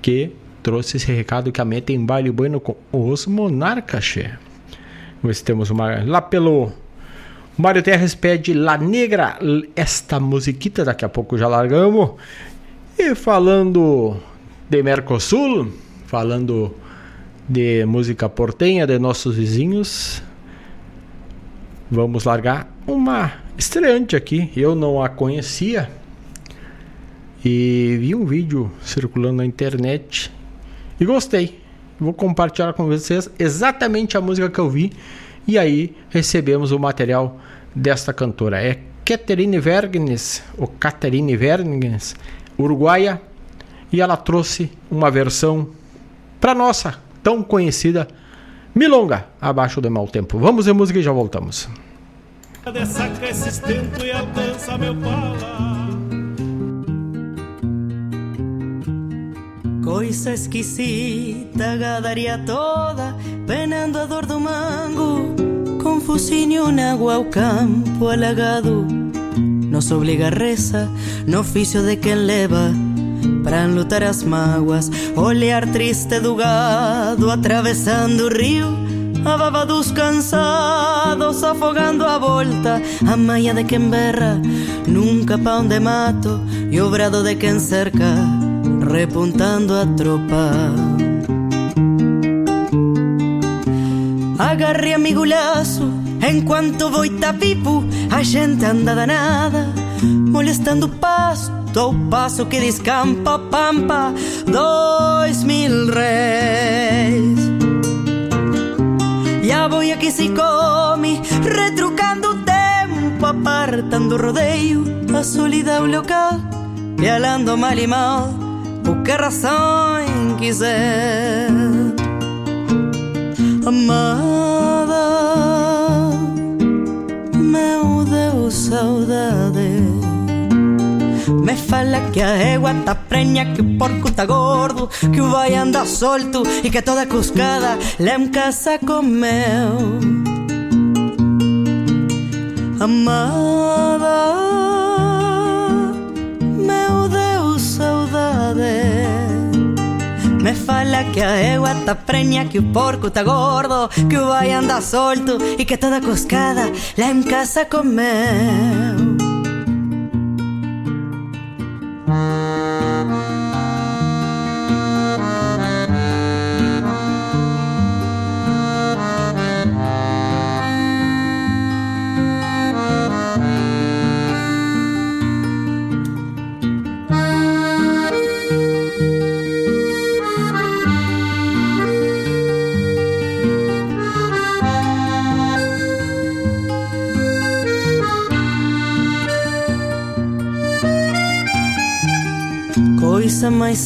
[0.00, 0.30] que
[0.62, 4.14] trouxe esse recado que a meta em baile bueno com os monarcas.
[4.14, 6.70] Vamos ver se temos uma lá pelo
[7.58, 9.38] Mário Terres pede La Negra,
[9.74, 12.10] esta musiquita, daqui a pouco já largamos.
[12.98, 14.18] E falando
[14.68, 15.72] de Mercosul,
[16.06, 16.74] falando
[17.48, 20.22] de música portenha de nossos vizinhos,
[21.90, 24.52] vamos largar uma estreante aqui.
[24.54, 25.88] Eu não a conhecia
[27.42, 30.30] e vi um vídeo circulando na internet
[31.00, 31.58] e gostei.
[31.98, 34.92] Vou compartilhar com vocês exatamente a música que eu vi
[35.46, 37.38] e aí recebemos o material
[37.74, 38.62] desta cantora.
[38.62, 42.16] É Catherine Vergnes, ou Catherine Vergnes,
[42.58, 43.20] uruguaia,
[43.92, 45.68] e ela trouxe uma versão
[46.40, 48.08] para nossa tão conhecida
[48.74, 50.38] Milonga, abaixo do mau tempo.
[50.38, 51.66] Vamos ver música e já voltamos.
[54.94, 55.75] Pala.
[59.86, 63.14] Coisa esquisita, gadaria toda,
[63.46, 65.36] penando a dor do mango
[65.80, 68.84] con fusiño un agua o campo alagado
[69.38, 70.88] Nos obliga a reza
[71.28, 72.72] no oficio de quen leva
[73.44, 78.66] Para enlutar as mágoas Olear triste do gado Atravesando o río
[79.24, 84.42] A baba dos cansados Afogando a volta A maia de quen berra
[84.88, 86.40] Nunca pa onde mato
[86.72, 88.45] E o brado de quen cerca
[88.90, 90.52] Repuntando a tropa
[94.38, 95.90] Agarre amigulaço
[96.28, 99.68] enquanto vou Itapipo, a gente anda danada,
[100.02, 104.14] molestando o pasto ao passo que descampa a pampa
[104.46, 107.38] dois mil réis.
[109.42, 114.84] E a boia que se come, retrucando o tempo, apartando o rodeio,
[115.16, 116.40] a solidão local,
[116.96, 118.45] pialando mal e mal,
[118.88, 121.48] o que a razão quiser.
[123.66, 125.04] Amada,
[127.34, 129.86] meu Deus, saudade.
[131.28, 135.54] Me fala que a égua tá prenha, que o porco tá gordo, que o vai
[135.54, 137.78] anda solto e que toda cuscada
[138.18, 139.98] um casa comeu.
[142.78, 144.65] Amada,
[150.46, 154.52] Me fala que a égua tá prenha, que o porco tá gordo, que o vai
[154.52, 159.16] anda solto e que toda coscada lá em casa comeu.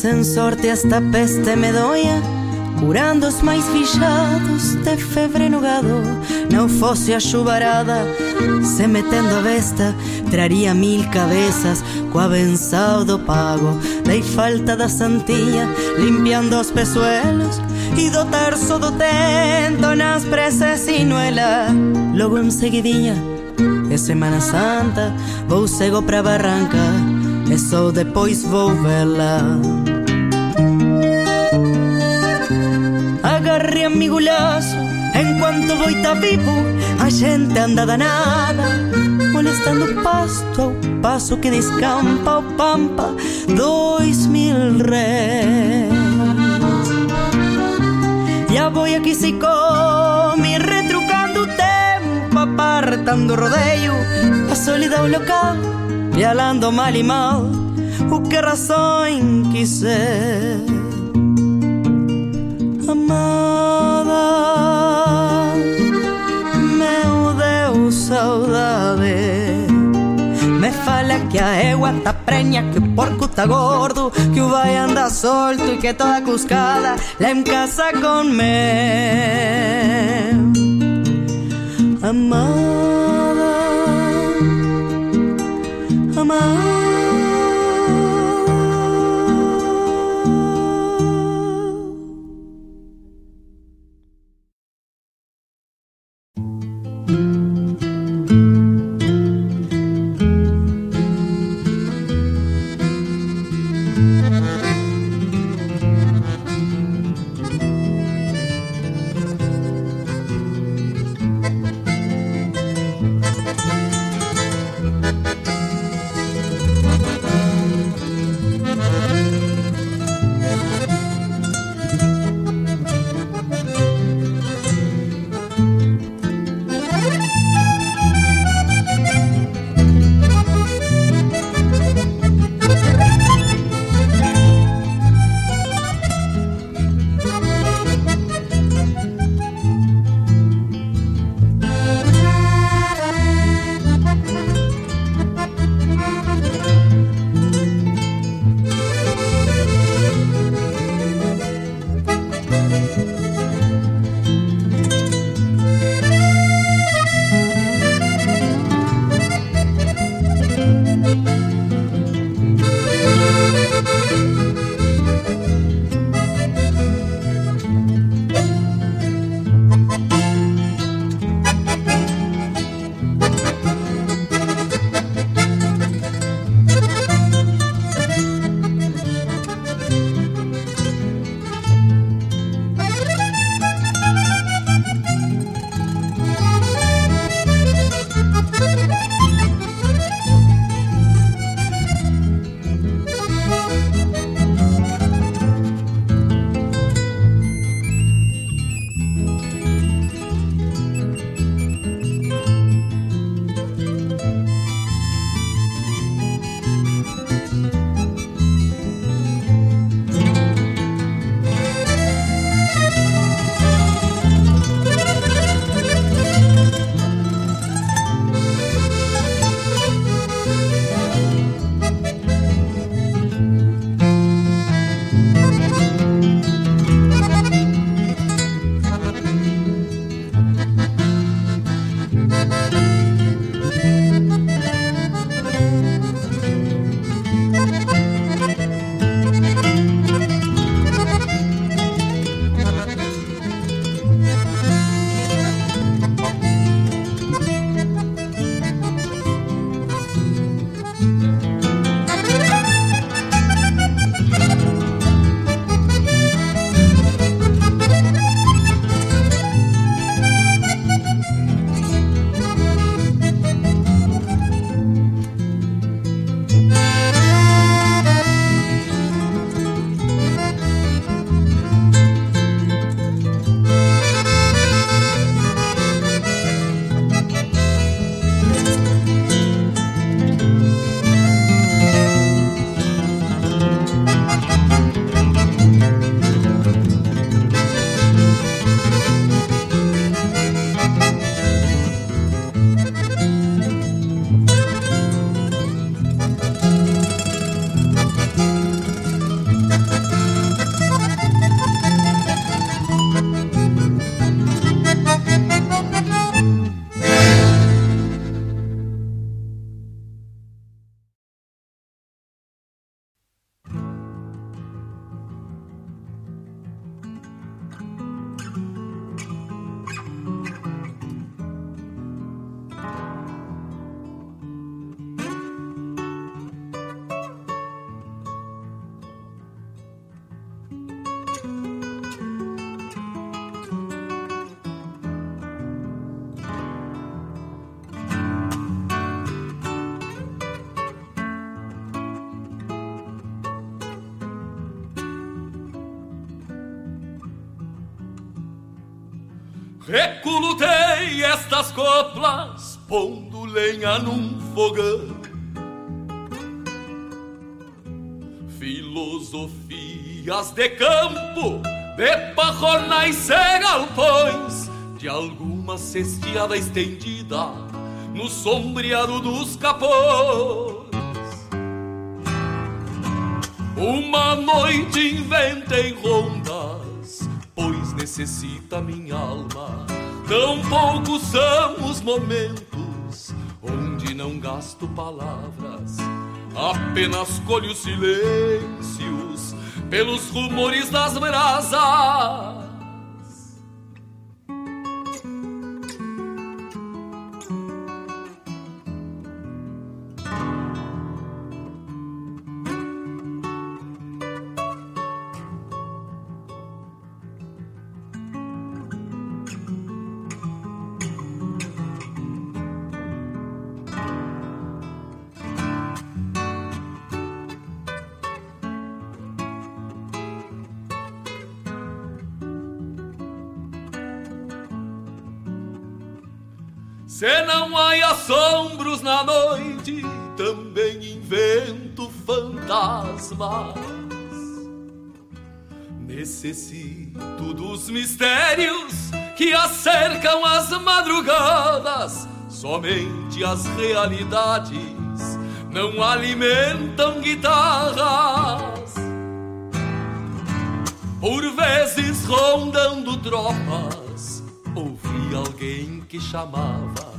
[0.00, 2.22] Sem sorte esta peste medonha
[2.78, 6.00] curando os mais bichados de febre no gado.
[6.50, 8.06] Não fosse a chuvarada,
[8.64, 9.94] se metendo a besta,
[10.30, 13.78] traria mil cabeças coa benção do pago.
[14.02, 15.68] Dei falta da santinha,
[15.98, 17.60] limpiando os pezuelos
[17.94, 21.66] e do terço do tento nas preces sinuela.
[22.14, 23.14] Logo em seguidinha,
[23.90, 25.14] é Semana Santa,
[25.46, 26.78] vou cego pra barranca,
[27.52, 29.89] e só depois vou vê-la.
[33.60, 34.78] Agarre amigulazo,
[35.14, 36.64] enquanto vou tá vivo,
[36.98, 38.64] a gente anda danada,
[39.34, 40.72] molestando o pasto ao
[41.02, 43.14] passo que descampa o pampa,
[43.54, 45.92] dois mil réis.
[48.50, 53.92] Ya voy aqui se come, retrucando o tempo, apartando o rodeio,
[54.50, 55.54] a solidão local,
[56.14, 57.42] pialando mal e mal,
[58.10, 60.70] o que razão quiser.
[66.80, 69.66] Meu Deus, saudade.
[70.60, 74.76] Me fala que a égua tá preña Que o porco tá gordo Que o vai
[74.76, 78.50] anda solto E que toda cuscada Lá em casa con me
[82.02, 82.80] Amada
[86.20, 86.79] Amada.
[351.80, 355.16] Coplas, pondo lenha num fogão.
[358.58, 361.62] Filosofias de campo,
[361.96, 367.46] de pajornais e galpões, de alguma cestiada estendida
[368.14, 370.90] no sombreado dos capões.
[373.74, 380.09] Uma noite inventei rondas, pois necessita minha alma.
[380.30, 385.96] Tão poucos são os momentos onde não gasto palavras,
[386.54, 389.56] apenas colho silêncios
[389.90, 392.59] pelos rumores das brasas.
[428.20, 430.02] Assombros na noite,
[430.36, 433.74] também invento fantasmas.
[436.00, 442.28] Necessito dos mistérios que acercam as madrugadas.
[442.48, 445.38] Somente as realidades
[445.72, 448.94] não alimentam guitarras.
[451.20, 454.42] Por vezes rondando tropas,
[454.74, 457.09] ouvi alguém que chamava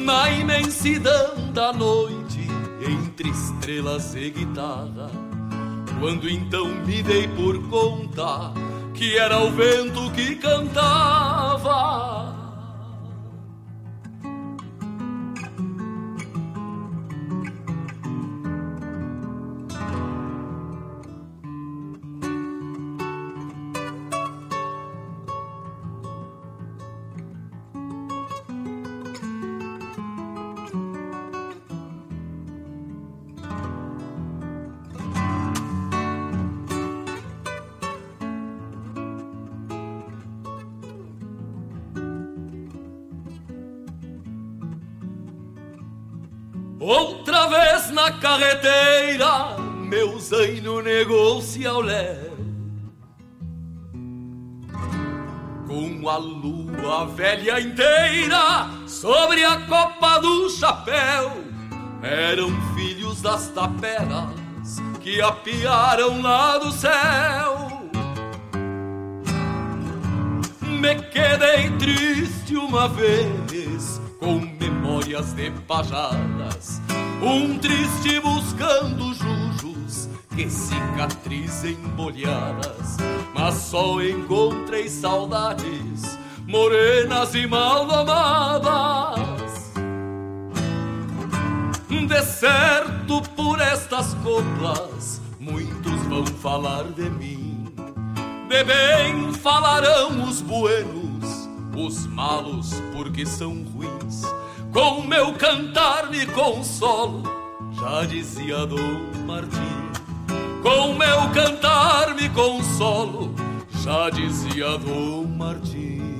[0.00, 2.40] na imensidão da noite,
[2.80, 5.10] entre estrelas e guitarra.
[6.00, 8.52] Quando então me dei por conta
[8.94, 11.70] que era o vento que cantava.
[50.30, 52.38] Zaino negou-se ao léu.
[55.66, 61.32] Com a lua velha inteira sobre a copa do chapéu,
[62.00, 67.90] eram filhos das taperas que apiaram lá do céu.
[70.62, 76.80] Me quedei triste uma vez com memórias de pajadas,
[77.20, 79.39] um triste buscando jujos
[80.40, 82.96] que cicatrizem molhadas,
[83.34, 89.70] mas só encontrei saudades morenas e mal domadas.
[92.08, 97.66] De certo por estas coplas muitos vão falar de mim,
[98.48, 104.22] de bem falarão os buenos os malos porque são ruins.
[104.72, 107.22] Com meu cantar me consolo,
[107.72, 109.89] já dizia Dom Martim.
[110.62, 113.34] Com meu cantar me consolo,
[113.82, 116.19] já dizia Dom Martim.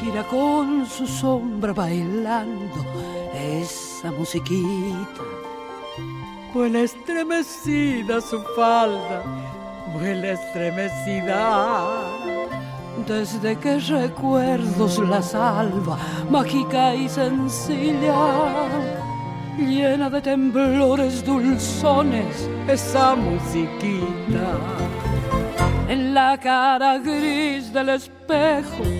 [0.00, 2.84] Gira con su sombra bailando
[3.34, 5.22] esa musiquita.
[6.54, 9.22] Vuela estremecida su falda,
[9.92, 11.90] vuela estremecida
[13.06, 15.98] desde que recuerdos la salva,
[16.30, 18.14] mágica y sencilla,
[19.58, 24.48] llena de temblores dulzones, esa musiquita.
[25.88, 28.99] En la cara gris del espejo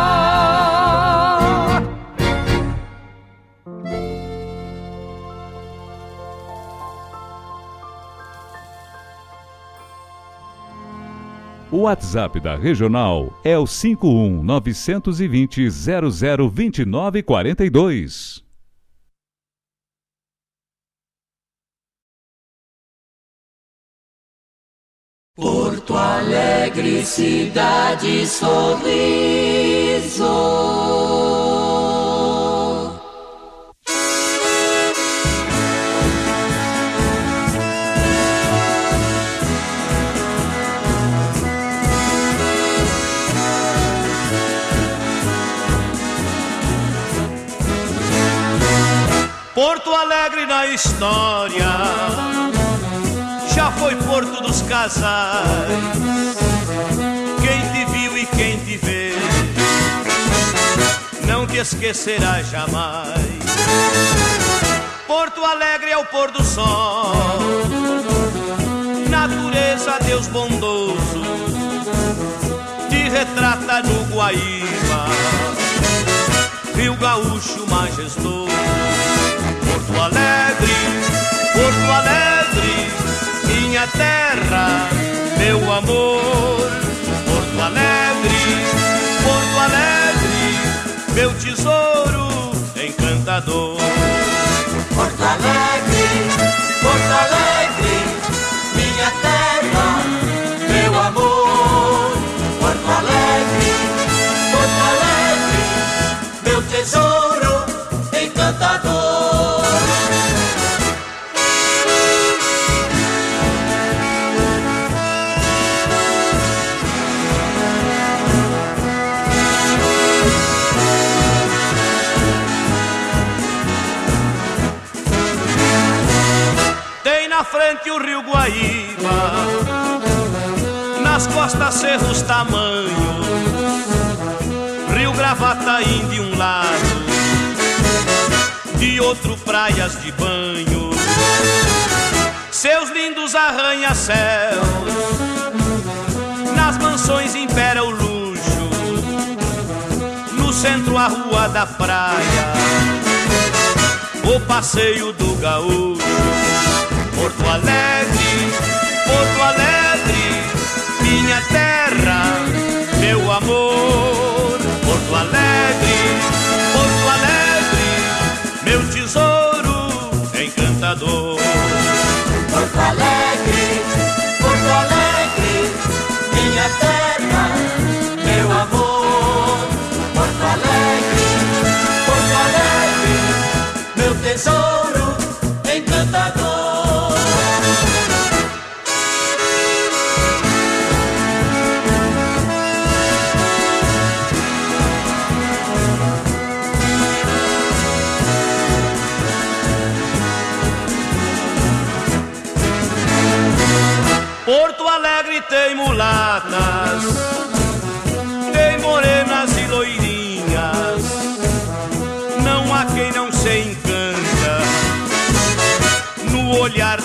[11.73, 18.43] O WhatsApp da Regional é o 51 920 0029 42.
[25.33, 29.01] Porto Alegre, cidade sorriso.
[50.01, 51.67] Alegre na história
[53.53, 55.69] já foi Porto dos Casais.
[57.39, 59.13] Quem te viu e quem te vê
[61.27, 63.21] não te esquecerá jamais.
[65.05, 67.45] Porto Alegre é o pôr do sol,
[69.07, 71.21] natureza, Deus bondoso,
[72.89, 75.05] te retrata no Guaíba,
[76.75, 79.20] Rio Gaúcho majestoso.
[79.91, 80.73] Porto Alegre,
[81.53, 82.87] Porto Alegre,
[83.45, 84.87] minha terra,
[85.37, 86.71] meu amor.
[87.25, 88.39] Porto Alegre,
[89.21, 92.51] Porto Alegre, meu tesouro
[92.81, 93.77] encantador.
[94.95, 96.07] Porto Alegre,
[96.81, 97.95] Porto Alegre,
[98.75, 99.40] minha terra,
[127.51, 129.33] frente o rio Guaíba,
[131.03, 133.21] nas costas cerros tamanho,
[134.95, 137.05] rio Gravataí de um lado,
[138.77, 140.91] de outro praias de banho,
[142.51, 144.65] seus lindos arranha-céus,
[146.55, 148.69] nas mansões impera o luxo,
[150.37, 152.53] no centro a rua da praia,
[154.23, 156.30] o passeio do gaúcho.
[157.21, 158.51] Porto Alegre,
[159.05, 160.41] Porto Alegre,
[161.03, 162.23] minha terra,
[162.99, 164.57] meu amor.
[164.83, 165.99] Porto Alegre,
[166.73, 171.37] Porto Alegre, meu tesouro encantador.
[172.49, 173.81] Porto Alegre,
[174.41, 175.71] Porto Alegre,
[176.33, 177.70] minha terra.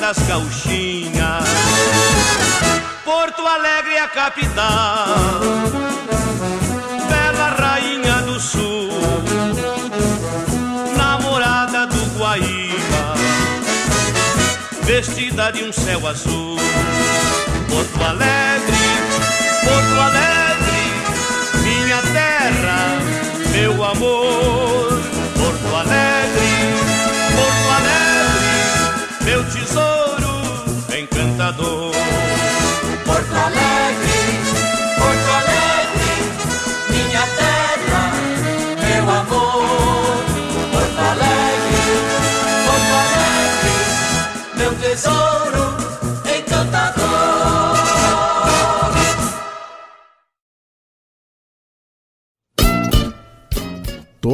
[0.07, 1.49] Das gauchinhas.
[3.05, 5.09] Porto Alegre é a capital,
[7.09, 8.89] bela rainha do sul,
[10.97, 13.15] namorada do Guaíba,
[14.83, 16.57] vestida de um céu azul.
[17.69, 18.87] Porto Alegre,
[19.65, 20.85] Porto Alegre,
[21.65, 22.99] minha terra,
[23.53, 24.26] meu amor.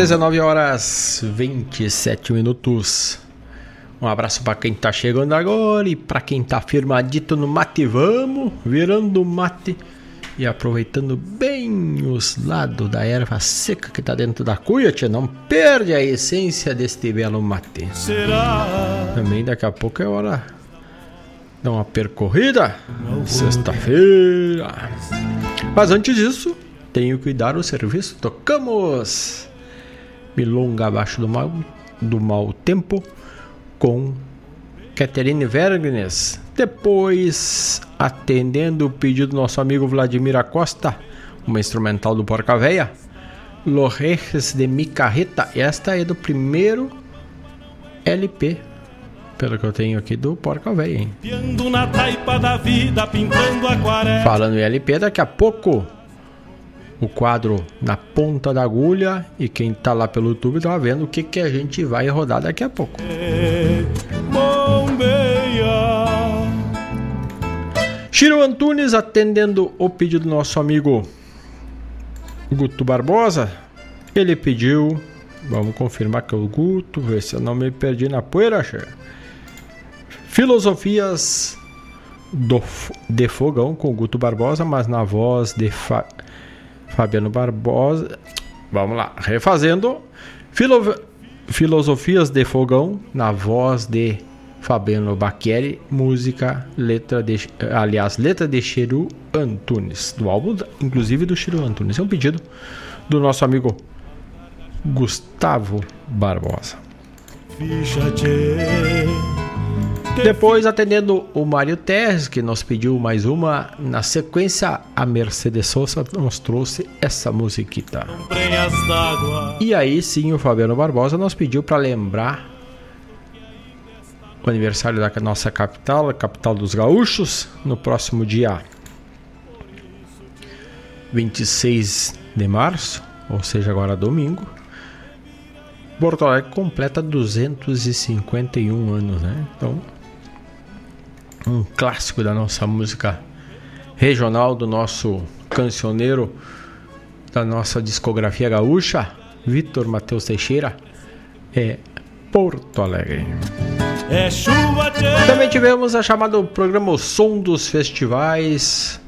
[0.00, 3.18] 19 horas 27 minutos.
[4.00, 8.50] Um abraço para quem tá chegando agora e para quem tá firmadito no mate, vamos,
[8.64, 9.76] virando mate
[10.38, 15.26] e aproveitando bem os lados da erva seca que está dentro da cuia, tia, não
[15.26, 17.86] perde a essência deste belo mate.
[17.92, 19.12] Será?
[19.14, 20.42] Também daqui a pouco é hora
[21.62, 22.74] de uma percorrida,
[23.26, 24.88] sexta-feira.
[25.76, 26.56] Mas antes disso,
[26.90, 28.16] tenho que dar o serviço.
[28.18, 29.49] Tocamos
[30.36, 31.52] Milonga abaixo do mal,
[32.00, 33.02] do mau tempo
[33.78, 34.14] com
[34.94, 36.40] Catherine Vergnes.
[36.54, 40.96] Depois atendendo o pedido do nosso amigo Vladimir Acosta,
[41.46, 42.90] uma instrumental do Porca Véia,
[43.66, 45.48] Lorrejes de Mi Carreta.
[45.54, 46.90] Esta é do primeiro
[48.04, 48.58] LP,
[49.38, 51.14] pelo que eu tenho aqui do Porca Véia, hein?
[54.22, 55.86] Falando em LP, daqui a pouco
[57.00, 61.08] o quadro na ponta da agulha e quem tá lá pelo YouTube tá vendo o
[61.08, 63.00] que, que a gente vai rodar daqui a pouco.
[68.10, 71.02] Chiro Antunes atendendo o pedido do nosso amigo
[72.52, 73.50] Guto Barbosa.
[74.14, 75.00] Ele pediu,
[75.48, 78.78] vamos confirmar que é o Guto, ver se eu não me perdi na poeira, che.
[80.26, 81.56] Filosofias
[82.32, 82.62] do,
[83.08, 86.04] de Fogão com Guto Barbosa, mas na voz de Fa,
[86.90, 88.18] Fabiano Barbosa.
[88.72, 90.00] Vamos lá, refazendo.
[90.52, 90.94] Filo,
[91.48, 94.18] Filosofias de Fogão na voz de
[94.60, 101.64] Fabiano Bacchieri, música, letra de, aliás, letra de Chiru Antunes, do álbum, inclusive do Chiru
[101.64, 101.98] Antunes.
[101.98, 102.40] É um pedido
[103.08, 103.76] do nosso amigo
[104.84, 106.76] Gustavo Barbosa.
[110.16, 116.04] Depois, atendendo o Mário Terres, que nos pediu mais uma, na sequência, a Mercedes Sosa
[116.16, 118.06] nos trouxe essa musiquita.
[119.60, 122.50] E aí sim, o Fabiano Barbosa nos pediu para lembrar
[124.44, 128.62] o aniversário da nossa capital, a capital dos gaúchos, no próximo dia
[131.12, 134.44] 26 de março, ou seja, agora domingo.
[135.98, 139.46] Porto Alegre completa 251 anos, né?
[139.56, 139.80] Então,
[141.46, 143.20] um clássico da nossa música
[143.96, 146.34] regional, do nosso cancioneiro,
[147.32, 149.10] da nossa discografia gaúcha,
[149.46, 150.76] Vitor Matheus Teixeira,
[151.54, 151.78] é
[152.30, 153.26] Porto Alegre.
[154.08, 154.90] É chuva
[155.26, 159.00] Também tivemos a chamada programa O Som dos Festivais,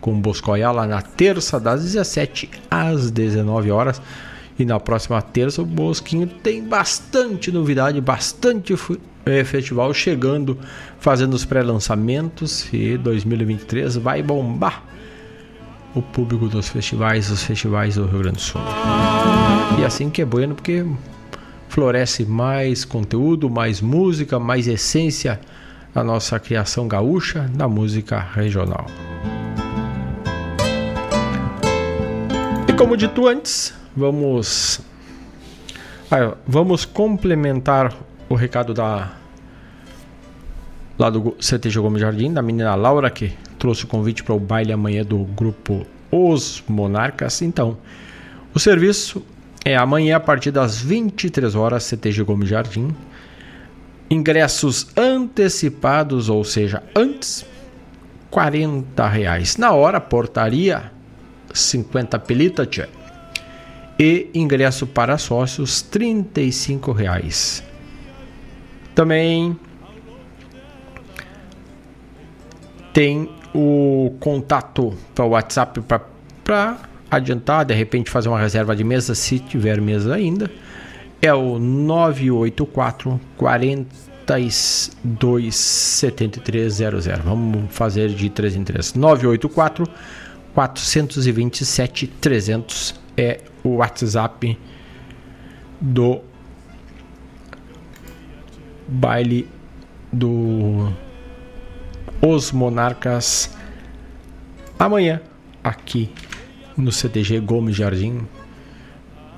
[0.00, 4.00] com Boscoiala na terça, das 17 às 19 horas.
[4.58, 8.74] E na próxima terça, o Bosquinho tem bastante novidade, bastante
[9.44, 10.56] festival chegando,
[11.00, 12.72] fazendo os pré-lançamentos.
[12.72, 14.84] E 2023 vai bombar
[15.94, 18.60] o público dos festivais, os festivais do Rio Grande do Sul.
[19.78, 20.86] E assim que é bueno, porque
[21.68, 25.40] floresce mais conteúdo, mais música, mais essência
[25.92, 28.86] da nossa criação gaúcha, da música regional.
[32.68, 34.80] E como dito antes, vamos
[36.10, 37.92] ah, vamos complementar
[38.28, 39.12] o recado da
[40.98, 44.72] lá do CTG Gomes Jardim, da menina Laura que trouxe o convite para o baile
[44.72, 47.42] amanhã do grupo Os Monarcas.
[47.42, 47.76] Então,
[48.54, 49.22] o serviço
[49.64, 52.94] é amanhã a partir das 23 horas, CTG Gomes Jardim.
[54.08, 57.44] Ingressos antecipados, ou seja, antes,
[58.30, 59.56] 40 reais.
[59.56, 60.92] Na hora, portaria,
[61.52, 62.88] 50 pelita, tchê.
[63.98, 67.64] E ingresso para sócios, 35 reais.
[68.96, 69.56] Também
[72.94, 75.82] tem o contato para o WhatsApp
[76.42, 76.78] para
[77.10, 80.50] adiantar, de repente fazer uma reserva de mesa, se tiver mesa ainda,
[81.20, 87.06] é o 984 42 7300.
[87.22, 88.94] Vamos fazer de 3 em 3.
[88.94, 89.86] 984
[90.54, 94.58] 427 300 é o WhatsApp
[95.78, 96.22] do
[98.88, 99.48] baile
[100.12, 100.92] do
[102.20, 103.56] Os Monarcas
[104.78, 105.20] amanhã
[105.62, 106.10] aqui
[106.76, 108.26] no CTG Gomes Jardim,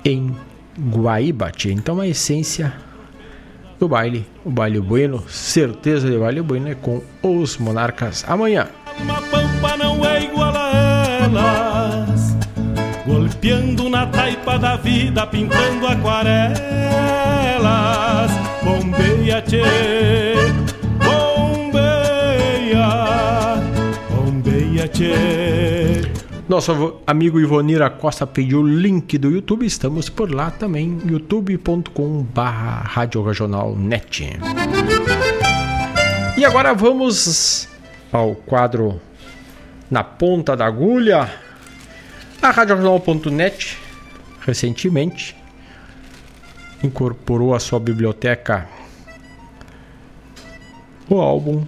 [0.03, 0.35] em
[0.77, 1.71] Guaíbate.
[1.71, 2.73] Então a essência
[3.79, 8.67] do baile, o baile bueno, certeza de baile bueno é com os monarcas amanhã.
[8.99, 11.68] Uma pampa não é igual a elas,
[13.09, 16.59] golpeando na taipa da vida, pintando aquarelas.
[18.63, 19.63] Bombeia, tchê,
[21.03, 22.85] bombeia,
[24.11, 26.03] bombeia, tchê.
[26.47, 30.99] Nosso amigo Ivonir Costa pediu o link do YouTube, estamos por lá também,
[33.75, 34.39] Net.
[36.37, 37.67] E agora vamos
[38.11, 39.01] ao quadro
[39.89, 41.48] Na Ponta da Agulha.
[42.41, 43.77] A RádioRegional.net
[44.39, 45.35] recentemente
[46.81, 48.65] incorporou à sua biblioteca
[51.09, 51.67] o álbum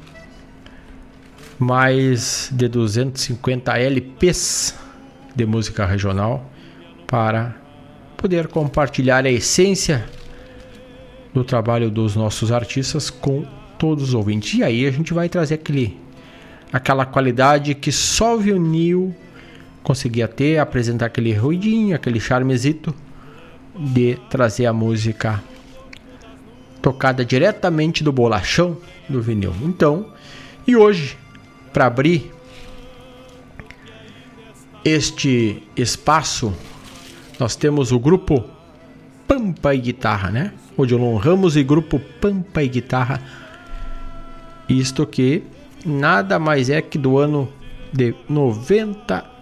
[1.60, 4.74] mais de 250 LPs
[5.36, 6.50] de música regional
[7.06, 7.54] para
[8.16, 10.06] poder compartilhar a essência
[11.34, 13.46] do trabalho dos nossos artistas com
[13.78, 14.58] todos os ouvintes.
[14.58, 16.00] E aí a gente vai trazer aquele,
[16.72, 19.14] aquela qualidade que só o vinil
[19.84, 22.94] conseguia ter, apresentar aquele ruidinho, aquele charmezito
[23.76, 25.42] de trazer a música
[26.82, 28.78] tocada diretamente do bolachão
[29.08, 29.54] do vinil.
[29.62, 30.08] Então,
[30.68, 31.18] e hoje
[31.72, 32.32] para abrir
[34.84, 36.54] este espaço,
[37.40, 38.44] nós temos o grupo
[39.28, 40.54] Pampa e Guitarra, né?
[40.76, 43.22] Odilon Ramos e grupo Pampa e Guitarra.
[44.68, 45.44] Isto que
[45.86, 47.48] nada mais é que do ano
[47.94, 48.14] de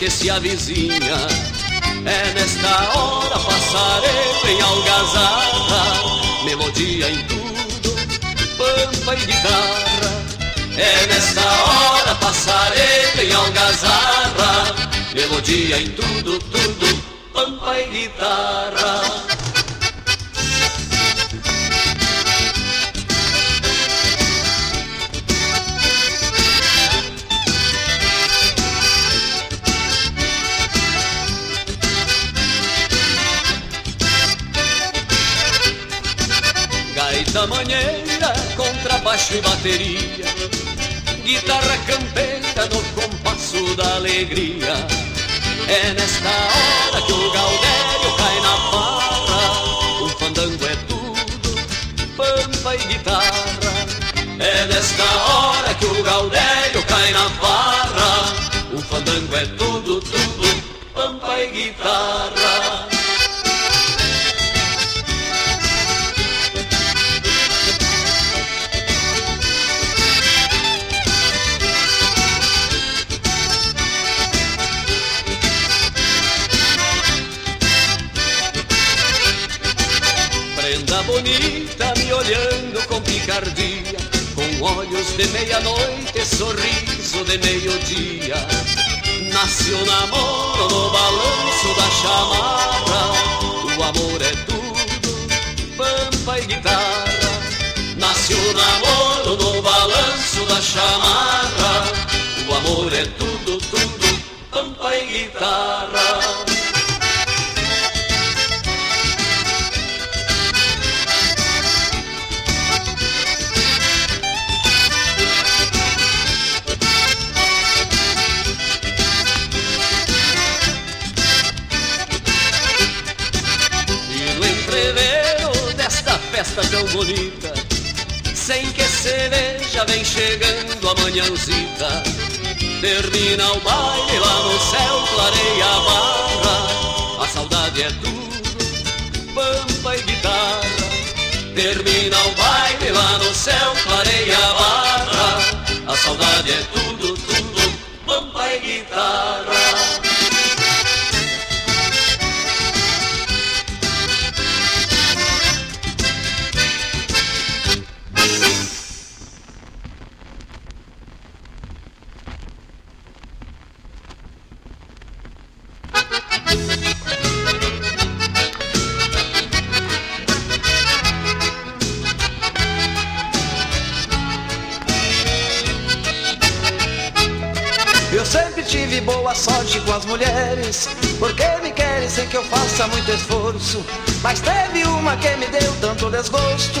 [0.00, 1.18] Que se avizinha.
[2.06, 7.94] É nesta hora passarei em algazarra, melodia em tudo,
[8.56, 10.10] pampa e guitarra.
[10.78, 17.02] É nesta hora passarela e algazarra Melodia em tudo, tudo,
[17.34, 19.29] pampa e guitarra
[37.32, 40.24] Gaita manheira, contrabaixo e bateria.
[41.24, 44.74] Guitarra campeira no compasso da alegria.
[45.68, 50.02] É nesta hora que o Gaudério cai na barra.
[50.02, 53.44] O fandango é tudo, pampa e guitarra.
[54.40, 58.34] É nesta hora que o Gaudério cai na barra.
[58.72, 60.62] O fandango é tudo, tudo,
[60.92, 62.39] pampa e guitarra
[85.20, 88.36] de meia-noite, sorriso de meio-dia.
[89.32, 93.02] Nasce o namoro no balanço da chamarra
[93.78, 97.32] O amor é tudo, pampa e guitarra.
[97.98, 101.84] Nasce o namoro no balanço da chamarra
[102.48, 106.49] O amor é tudo, tudo, pampa e guitarra
[126.92, 127.52] bonita.
[128.34, 132.02] Sem que se veja vem chegando a manhãzita.
[132.80, 137.24] Termina o baile lá no céu, clareia a barra.
[137.24, 140.60] A saudade é tudo, pampa e guitarra.
[141.54, 145.40] Termina o baile lá no céu, clareia a barra.
[145.86, 146.79] A saudade é tudo,
[181.18, 183.84] Porque me querem sem que eu faça muito esforço?
[184.22, 186.80] Mas teve uma que me deu tanto desgosto.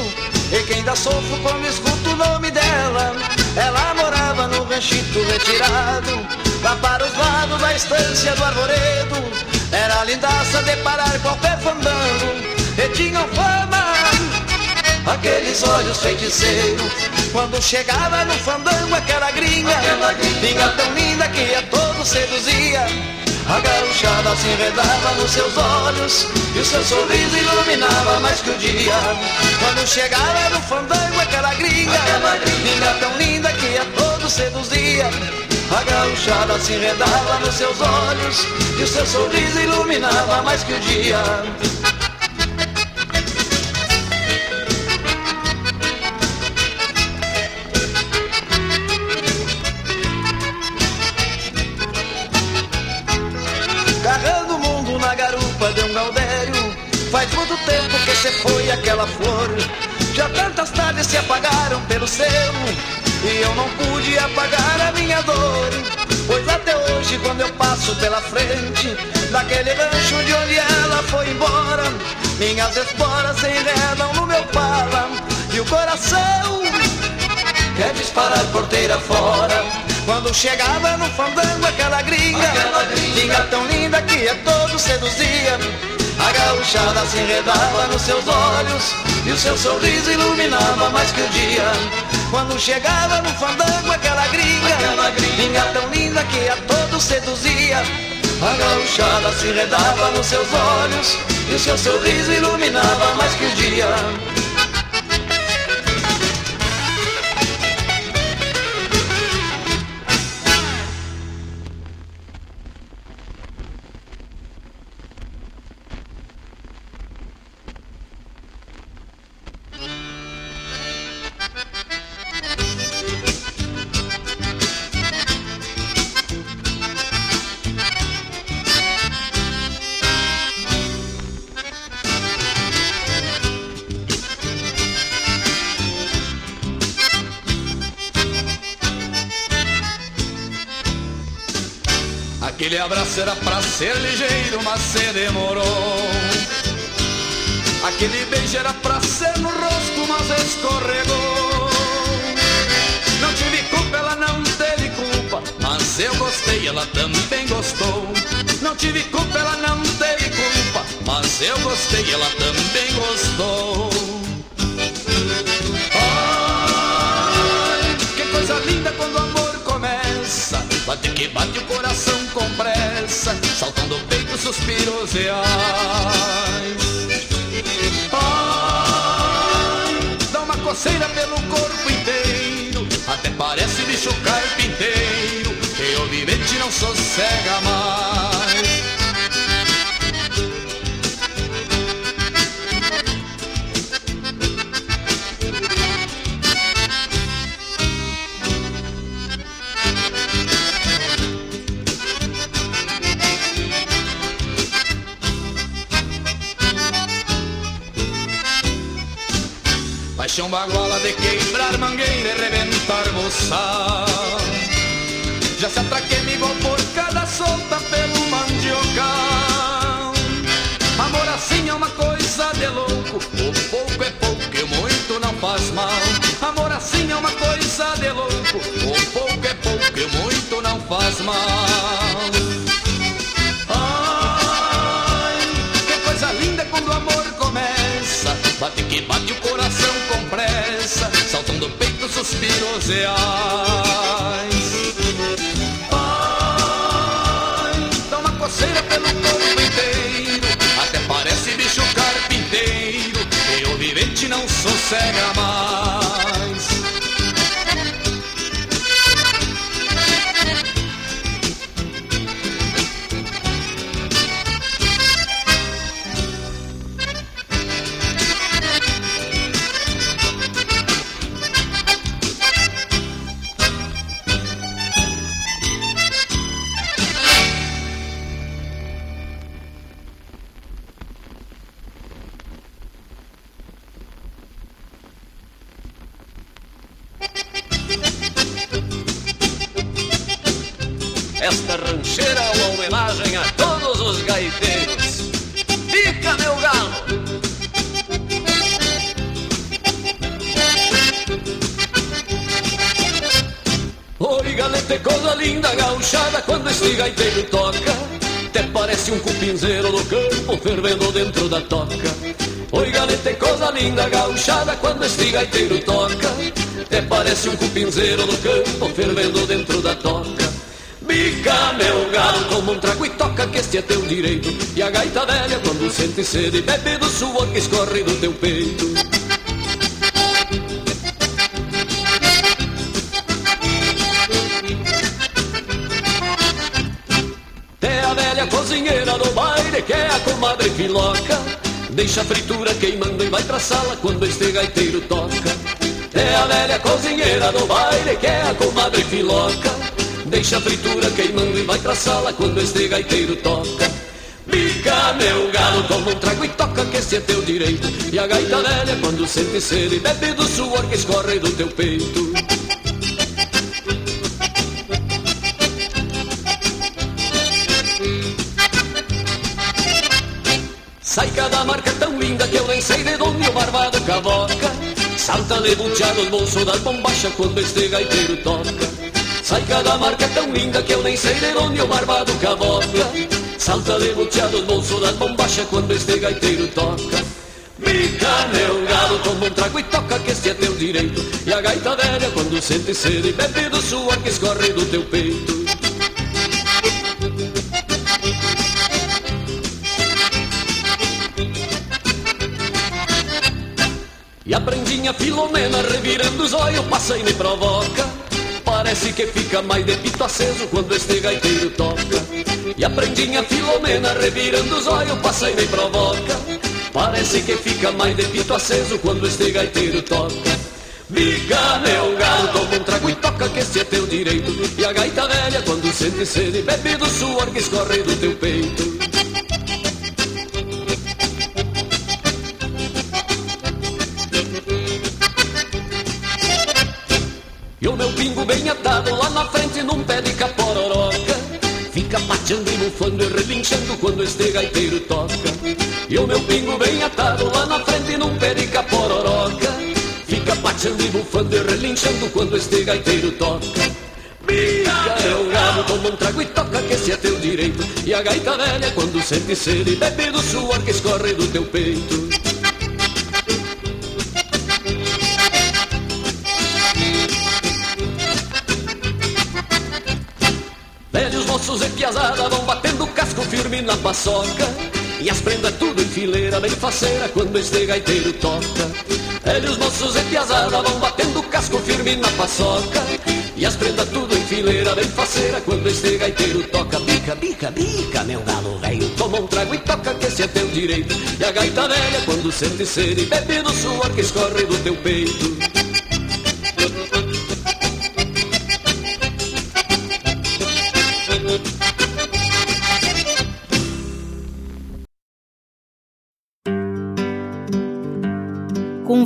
[0.52, 3.12] E que ainda sofro quando escuto o nome dela.
[3.56, 6.24] Ela morava no ranchito retirado.
[6.62, 9.16] Lá para os lados da estância do arvoredo.
[9.72, 12.34] Era lindaça de parar qualquer fandango
[12.76, 13.94] E tinham fama
[15.06, 16.92] Aqueles olhos feiticeiros.
[17.32, 19.76] Quando chegava no fandango aquela gringa
[20.40, 23.19] Vinha tão linda que a todos seduzia
[23.50, 28.58] A gauchada se enredava nos seus olhos E o seu sorriso iluminava mais que o
[28.58, 28.94] dia.
[29.58, 31.98] Quando chegava no fandango aquela gringa
[32.62, 35.10] Vinha tão linda que a todos seduzia.
[35.76, 38.46] A gauchada se enredava nos seus olhos
[38.78, 41.20] E o seu sorriso iluminava mais que o dia
[58.20, 59.48] se foi aquela flor.
[60.12, 62.52] Já tantas tardes se apagaram pelo céu
[63.24, 65.70] E eu não pude apagar a minha dor.
[66.26, 68.96] Pois até hoje quando eu passo pela frente
[69.30, 71.84] Daquele rancho de onde ela foi embora
[72.38, 75.10] Minhas esporas se enredam no meu pala
[75.52, 76.60] E o coração
[77.76, 79.64] quer disparar porteira fora.
[80.04, 82.52] Quando chegava no fandango aquela gringa
[83.14, 83.48] Gringa.
[83.50, 85.58] tão linda que a todos seduzia
[86.20, 88.94] A gauchada se enredava nos seus olhos
[89.24, 91.72] E o seu sorriso iluminava mais que o dia.
[92.30, 97.78] Quando chegava no fandango aquela gringa Gringa tão linda que a todos seduzia.
[97.78, 101.18] A gauchada se enredava nos seus olhos
[101.50, 104.39] E o seu sorriso iluminava mais que o dia
[142.80, 145.98] abraço era pra ser ligeiro, mas se demorou.
[147.84, 151.70] Aquele beijo era pra ser no rosto, mas escorregou.
[153.20, 158.12] Não tive culpa, ela não teve culpa, mas eu gostei, ela também gostou.
[158.62, 163.89] Não tive culpa, ela não teve culpa, mas eu gostei, ela também gostou.
[170.90, 175.46] Bate que bate o coração com pressa, saltam do peito suspiros reais.
[178.10, 179.94] Ai,
[180.32, 187.60] dá uma coceira pelo corpo inteiro, até parece bicho carpinteiro, que o vivente não sossega
[187.60, 188.39] mais.
[210.30, 214.06] Paixão baguala de quebrar mangueira e rebentar boçal
[215.58, 220.12] Já se atraquei igual por cada solta pelo mandiocal
[221.00, 223.16] Amor assim é uma coisa de louco.
[223.16, 225.90] O pouco é pouco e muito não faz mal.
[226.42, 228.56] Amor assim é uma coisa de louco.
[228.56, 232.59] O pouco é pouco e muito não faz mal
[238.60, 243.14] Bate que bate o coração com pressa Saltam do peito suspiros reais
[245.90, 247.72] Ai,
[248.10, 250.46] dá uma coceira pelo corpo inteiro
[250.82, 253.20] Até parece bicho carpinteiro.
[253.58, 255.49] E o vivente não sossega mais
[314.80, 316.28] quando este gaiteiro toca,
[316.80, 320.50] até parece um cupinzeiro do campo fervendo dentro da toca.
[321.02, 324.48] Bica, meu galo, toma um trago e toca que este é teu direito.
[324.76, 328.86] E a gaita velha, quando sente sede, bebe do suor que escorre do teu peito.
[338.50, 341.40] Cozinheira do baile que é a comadre filoca
[341.90, 345.56] Deixa a fritura queimando vai pra sala quando este gaiteiro toca.
[346.12, 349.70] É a velha cozinheira do baile que é a comadre filoca.
[350.26, 353.90] Deixa a fritura queimando e vai pra sala quando este gaiteiro toca.
[354.46, 357.88] Bica, meu galo, toma um trago e toca que esse é teu direito.
[358.12, 362.32] E a gaita velha quando sente sede bebe do suor que escorre do teu peito
[372.80, 374.70] sei de onde o barbado cavoca.
[375.16, 378.72] Salta debuteado os bolsos das bombachas quando este gaiteiro toca.
[379.42, 383.10] Sai cada marca tão linda que eu nem sei de onde o barbado cavoca.
[383.58, 387.24] Salta debuteado os bolsos das bombachas quando este gaiteiro toca.
[387.78, 391.22] Bica, meu galo, toma um trago e toca que este é teu direito.
[391.46, 395.59] E a gaita velha quando sente sede bebe do suor que escorre do teu peito
[405.00, 408.06] A prendinha Filomena revirando os olhos passa e me provoca.
[408.62, 412.22] Parece que fica mais de pito aceso quando este gaiteiro toca.
[412.76, 416.38] E a prendinha Filomena revirando os olhos passa e me provoca.
[416.92, 420.58] Parece que fica mais de pito aceso quando este gaiteiro toca.
[421.08, 424.52] Bica, meu galo, toma um trago e toca que esse é teu direito.
[424.76, 428.89] E a gaita velha quando sente sede bebe do suor que escorre do teu peito
[438.00, 441.36] meu pingo bem atado lá na frente num pé de capororoca
[441.92, 445.34] Fica pateando bufando e relinchando quando este gaiteiro toca.
[446.08, 449.72] E o meu pingo bem atado lá na frente num perica pororoca.
[450.26, 453.66] Fica pateando e bufando e relinchando quando este gaiteiro toca.
[454.46, 457.84] Bica é o galo, toma um trago e toca que esse é teu direito.
[458.06, 462.29] E a gaita velha quando sente sede, bebe do suor que escorre do teu peito.
[471.70, 474.68] Moços e piazada vão batendo casco firme na paçoca.
[475.20, 478.90] E as prendas tudo em fileira, bem faceira quando este gaiteiro toca.
[479.44, 483.00] Velhos moços e piazada vão batendo casco firme na paçoca.
[483.56, 486.98] E as prendas tudo em fileira, bem faceira quando este gaiteiro toca.
[486.98, 490.66] Bica, bica, bica, meu galo velho Toma um trago e toca que esse é teu
[490.68, 491.14] direito.
[491.38, 495.90] E a gaita velha quando sente sede Bebe do suor que escorre do teu peito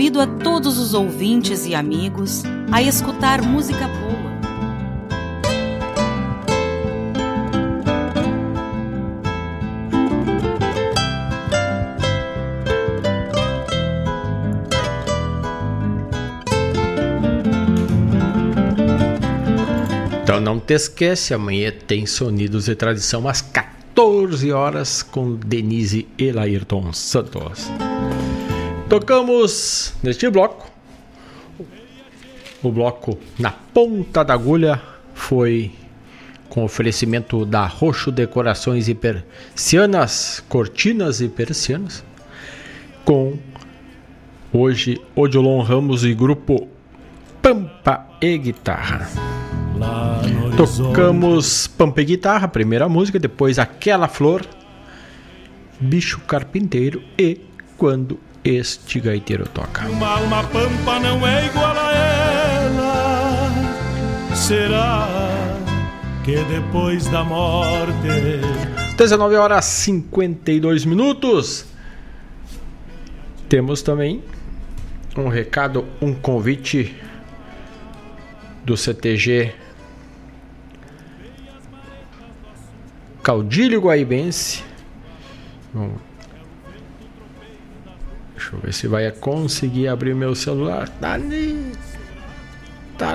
[0.00, 4.30] Convido a todos os ouvintes e amigos a escutar música boa.
[20.22, 26.32] Então não te esquece, amanhã tem Sonidos e Tradição às 14 horas com Denise e
[26.32, 27.70] Laírton Santos.
[28.90, 30.68] Tocamos neste bloco.
[32.60, 34.82] O bloco na ponta da agulha
[35.14, 35.70] foi
[36.48, 42.02] com oferecimento da Roxo Decorações e Persianas, Cortinas e Persianas,
[43.04, 43.38] com
[44.52, 46.66] hoje Odilon Ramos e grupo
[47.40, 49.08] Pampa e Guitarra.
[50.56, 54.44] Tocamos Pampa e Guitarra, primeira música, depois Aquela Flor,
[55.78, 57.40] Bicho Carpinteiro e
[57.76, 59.86] Quando este gaiteiro toca.
[59.88, 63.50] Uma alma pampa não é igual a ela.
[64.34, 65.08] Será
[66.24, 67.92] que depois da morte.
[68.96, 71.66] 19 horas 52 minutos.
[73.48, 74.22] Temos também
[75.16, 76.94] um recado, um convite
[78.64, 79.52] do CTG
[83.22, 84.62] Caudilho Guaibense.
[85.72, 85.96] Bom,
[88.40, 90.88] Deixa eu ver se vai conseguir abrir meu celular.
[90.88, 91.72] Tá, li...
[92.96, 93.12] tá.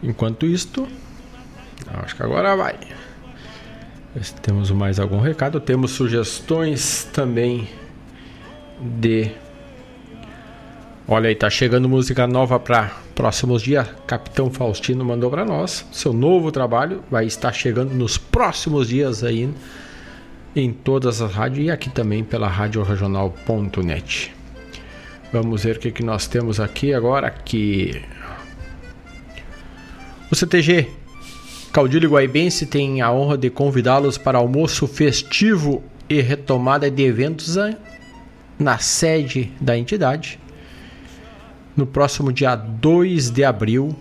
[0.00, 0.86] Enquanto isto,
[1.88, 2.78] acho que agora vai.
[4.22, 7.68] Se temos mais algum recado, temos sugestões também
[8.80, 9.32] de
[11.08, 13.88] Olha aí, tá chegando música nova para próximos dias.
[14.06, 15.84] Capitão Faustino mandou para nós.
[15.90, 19.52] Seu novo trabalho vai estar chegando nos próximos dias aí
[20.54, 24.34] em todas as rádios e aqui também pela rádio regional.net.
[25.32, 28.02] Vamos ver o que, que nós temos aqui agora que
[30.30, 30.88] o CTG
[31.72, 37.56] Caudilho Guaibense tem a honra de convidá-los para almoço festivo e retomada de eventos
[38.58, 40.38] na sede da entidade
[41.78, 43.94] no próximo dia 2 de abril,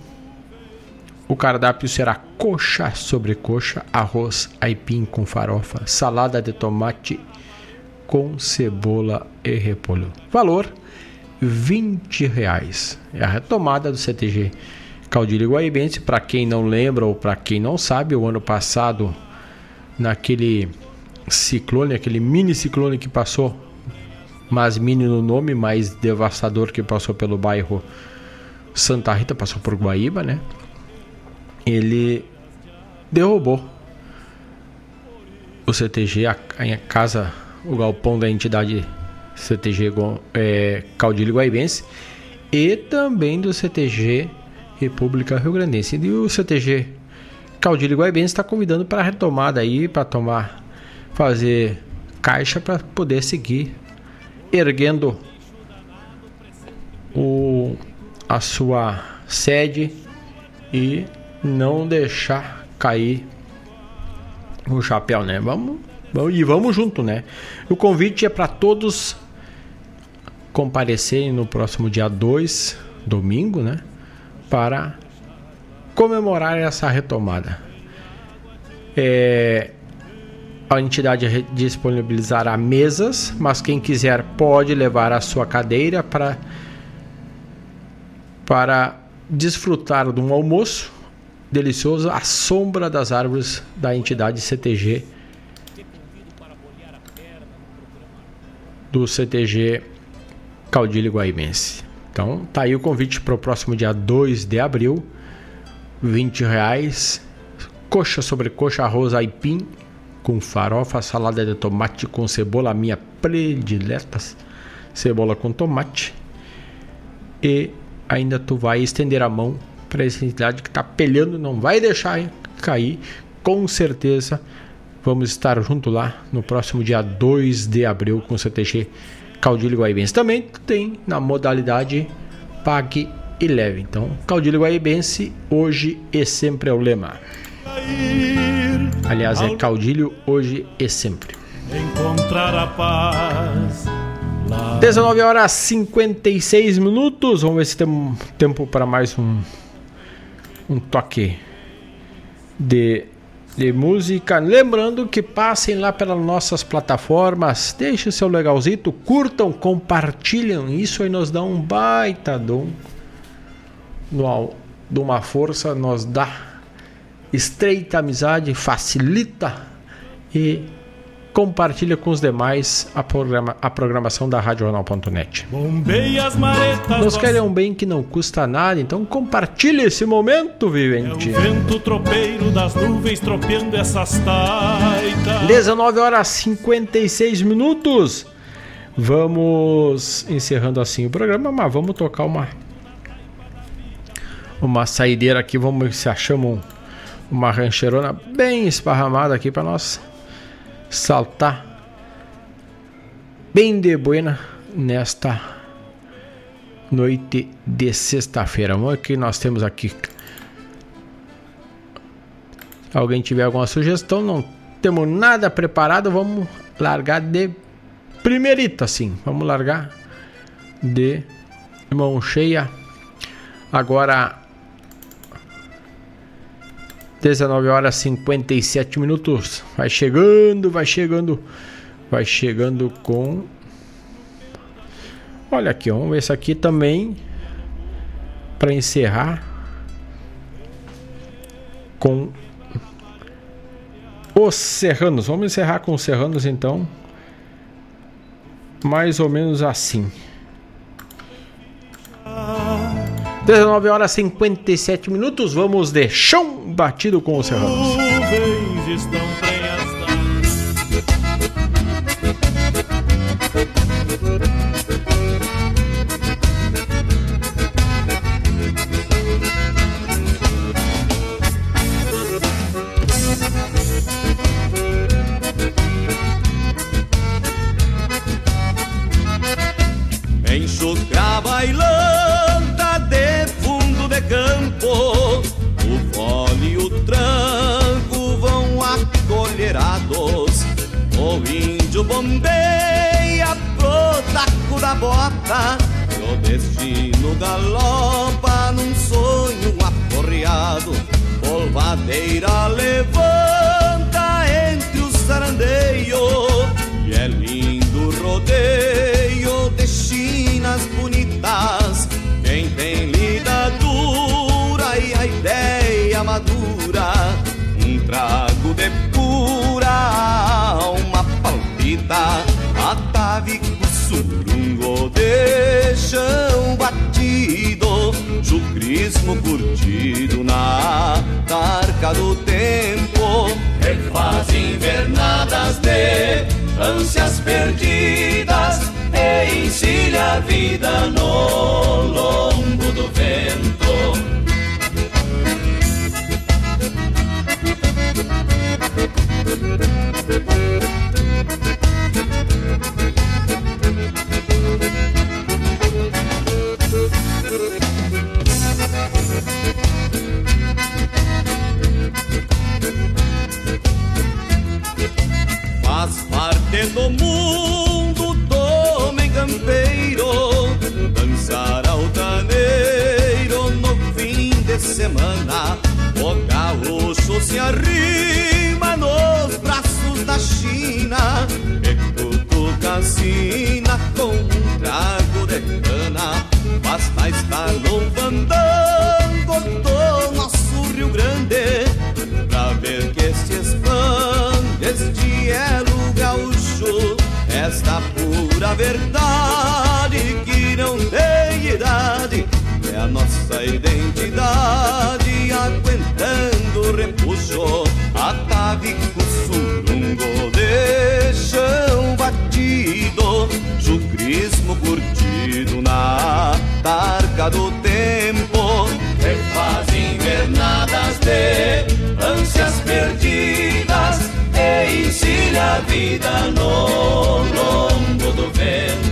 [1.28, 7.20] o cardápio será coxa sobre coxa, arroz aipim com farofa, salada de tomate
[8.06, 10.12] com cebola e repolho.
[10.32, 10.72] Valor
[11.42, 12.98] 20 reais.
[13.14, 14.52] É a retomada do CTG
[15.10, 16.00] Caudilho Guaibense.
[16.00, 19.14] Para quem não lembra ou para quem não sabe, o ano passado,
[20.00, 20.70] naquele
[21.28, 23.56] ciclone, aquele mini ciclone que passou
[24.50, 27.84] mais mini no nome, mais devastador que passou pelo bairro
[28.74, 30.40] Santa Rita, passou por Guaíba, né?
[31.68, 32.26] Ele
[33.12, 33.64] derrubou
[35.66, 37.34] o CTG, a, a casa,
[37.66, 38.86] o galpão da entidade
[39.36, 39.92] CTG
[40.34, 41.84] é, Caudilho Guaibense
[42.52, 44.30] e também do CTG
[44.80, 45.98] República Rio Grandense.
[45.98, 46.88] E o CTG
[47.60, 50.64] Caudilho Guaibense está convidando para a retomada aí, para tomar,
[51.14, 51.84] fazer
[52.22, 53.76] caixa para poder seguir
[54.52, 55.18] erguendo
[58.30, 59.92] a sua sede
[60.72, 61.06] e
[61.44, 63.26] não deixar cair
[64.70, 65.40] o chapéu, né?
[65.40, 65.78] Vamos,
[66.14, 67.24] vamos e vamos junto, né?
[67.70, 69.16] O convite é para todos
[70.52, 73.80] comparecerem no próximo dia 2, domingo, né?
[74.50, 74.96] Para
[75.94, 77.60] comemorar essa retomada.
[78.96, 79.72] É,
[80.70, 86.38] a entidade disponibilizará mesas, mas quem quiser pode levar a sua cadeira para
[88.46, 88.96] para
[89.30, 90.92] desfrutar de um almoço
[91.52, 95.04] delicioso à sombra das árvores da entidade CTG
[98.92, 99.84] do CTG
[100.72, 101.84] Caudilho Guaimense.
[102.12, 105.04] Então tá aí o convite para o próximo dia 2 de abril,
[106.02, 107.22] 20 reais,
[107.90, 109.68] coxa sobre coxa, arroz aipim
[110.24, 114.18] com farofa, salada de tomate com cebola, minha predileta,
[114.94, 116.14] cebola com tomate.
[117.42, 117.70] E
[118.10, 119.58] ainda tu vai estender a mão
[119.90, 122.22] para essa entidade que está pelhando, não vai deixar
[122.62, 123.00] cair,
[123.44, 124.42] com certeza.
[125.04, 128.88] Vamos estar junto lá no próximo dia 2 de abril com o CTG
[129.40, 130.14] Caudilho Guaibense.
[130.14, 132.08] Também tem na modalidade
[132.64, 133.08] Pague
[133.40, 133.82] e Leve.
[133.82, 137.20] Então, Caudilho Guaibense, hoje e sempre é o lema.
[139.08, 141.36] Aliás, é Caudilho hoje e sempre.
[141.72, 143.86] Encontrar a paz
[144.80, 147.42] 19 horas 56 minutos.
[147.42, 149.40] Vamos ver se tem tempo para mais um,
[150.70, 151.38] um toque
[152.60, 153.06] de,
[153.56, 154.40] de música.
[154.40, 160.70] Lembrando que passem lá pelas nossas plataformas, deixem seu legalzito, curtam, compartilham.
[160.70, 162.68] Isso aí nos dá um baita dom,
[164.90, 166.62] de uma força, nos dá
[167.32, 169.68] estreita amizade, facilita
[170.34, 170.64] e
[171.38, 175.48] compartilha com os demais a, programa, a programação da RadioJornal.net.
[177.00, 181.30] Nos querem um bem que não custa nada, então compartilhe esse momento, vivente.
[181.30, 185.48] É vento tropeiro das nuvens tropeando essas taitas.
[185.48, 188.26] 19 horas 56 minutos.
[188.98, 192.48] Vamos encerrando assim o programa, mas vamos tocar uma
[194.60, 196.60] uma saideira aqui, vamos ver se achamos
[197.30, 200.02] uma rancheirona bem esparramada aqui para nós
[200.90, 201.66] saltar
[203.54, 204.40] bem de buena
[204.74, 205.42] nesta
[206.92, 208.76] noite de sexta-feira.
[208.76, 209.92] Vamos que nós temos aqui.
[212.94, 214.44] Alguém tiver alguma sugestão, não
[214.82, 216.48] temos nada preparado, vamos
[216.80, 217.50] largar de
[218.24, 219.18] primeirita assim.
[219.26, 219.92] Vamos largar
[220.82, 221.24] de
[221.94, 222.70] mão cheia.
[223.72, 224.47] Agora
[227.22, 229.64] 19 horas 57 minutos.
[229.76, 231.44] Vai chegando, vai chegando,
[232.10, 233.44] vai chegando com.
[235.50, 237.16] Olha aqui, vamos ver esse aqui também
[238.60, 239.44] para encerrar
[242.00, 242.30] com
[244.36, 245.28] os Serranos.
[245.28, 246.88] Vamos encerrar com os Serranos então.
[248.84, 250.12] Mais ou menos assim.
[253.48, 257.42] 19 horas 57 minutos, vamos de chão batido com
[284.28, 284.78] os
[289.56, 290.68] serranos.
[291.16, 295.78] Nuvens estão bombeia pro taco da bota
[296.16, 300.92] E o destino galopa num sonho aporreado
[301.42, 306.68] Polvadeira levanta entre os sarandeios
[307.06, 311.77] E é lindo rodeio de chinas bonitas
[318.08, 319.90] trago de pura
[320.80, 322.42] alma palpita
[322.90, 333.52] Atavico surungo de chão batido Chucrismo curtido na tarca do tempo.
[333.82, 336.48] Refaz invernadas de
[336.82, 343.77] ânsias perdidas E encilha a vida no lombo do vento
[365.82, 370.26] Faz parte do mundo do homem campeiro
[371.14, 375.97] dançar altaneiro no fim de semana
[377.48, 381.48] se arrima nos braços da China
[381.82, 386.46] E cutuca sina com um trago de cana.
[386.84, 391.86] Basta estar no fandango do nosso Rio Grande
[392.50, 397.16] Pra ver que se expande este elo gaúcho.
[397.50, 402.57] Esta pura verdade que não tem idade
[402.98, 407.84] É a nossa identidade aguentando o repuxo
[408.16, 413.48] Atavico surungo de chão batido
[413.80, 418.90] Chucrismo curtido na targa do tempo.
[419.22, 429.07] Refaz invernadas de ânsias perdidas E ensina a vida no longo do vento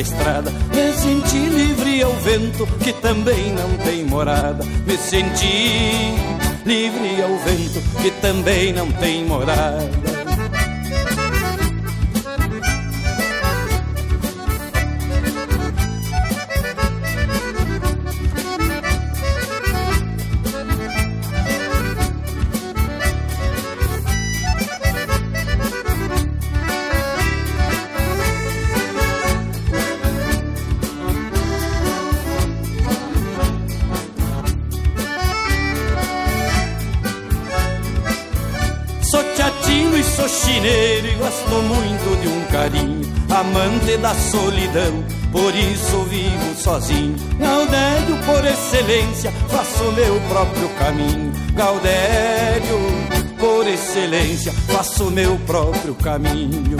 [0.00, 0.50] estrada.
[0.74, 4.64] Me senti livre ao vento, que também não tem morada.
[4.86, 6.14] Me senti
[6.64, 9.19] livre ao vento, que também não tem
[40.60, 47.14] sou chineiro e gosto muito de um carinho Amante da solidão, por isso vivo sozinho.
[47.38, 51.32] Gaudério por excelência, faço meu próprio caminho.
[51.54, 52.78] Gaudério
[53.38, 56.76] por excelência, faço meu próprio caminho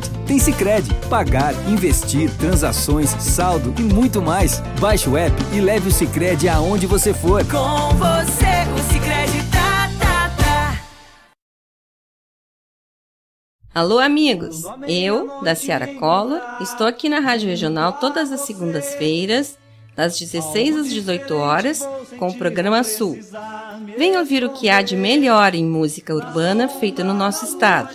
[0.00, 0.94] que o verão pede, tem Cicred.
[1.08, 4.60] Pagar, investir, transações, saldo e muito mais.
[4.80, 7.44] Baixe o app e leve o Cicred aonde você for.
[7.44, 10.80] Com você, o Cicred tá, tá, tá.
[13.74, 14.62] Alô, amigos!
[14.88, 19.58] Eu, da Ciara Collor, estou aqui na Rádio Regional todas as segundas-feiras,
[19.96, 21.88] das 16 às 18 horas,
[22.18, 23.18] com o programa Sul.
[23.96, 27.94] Venha ouvir o que há de melhor em música urbana feita no nosso estado,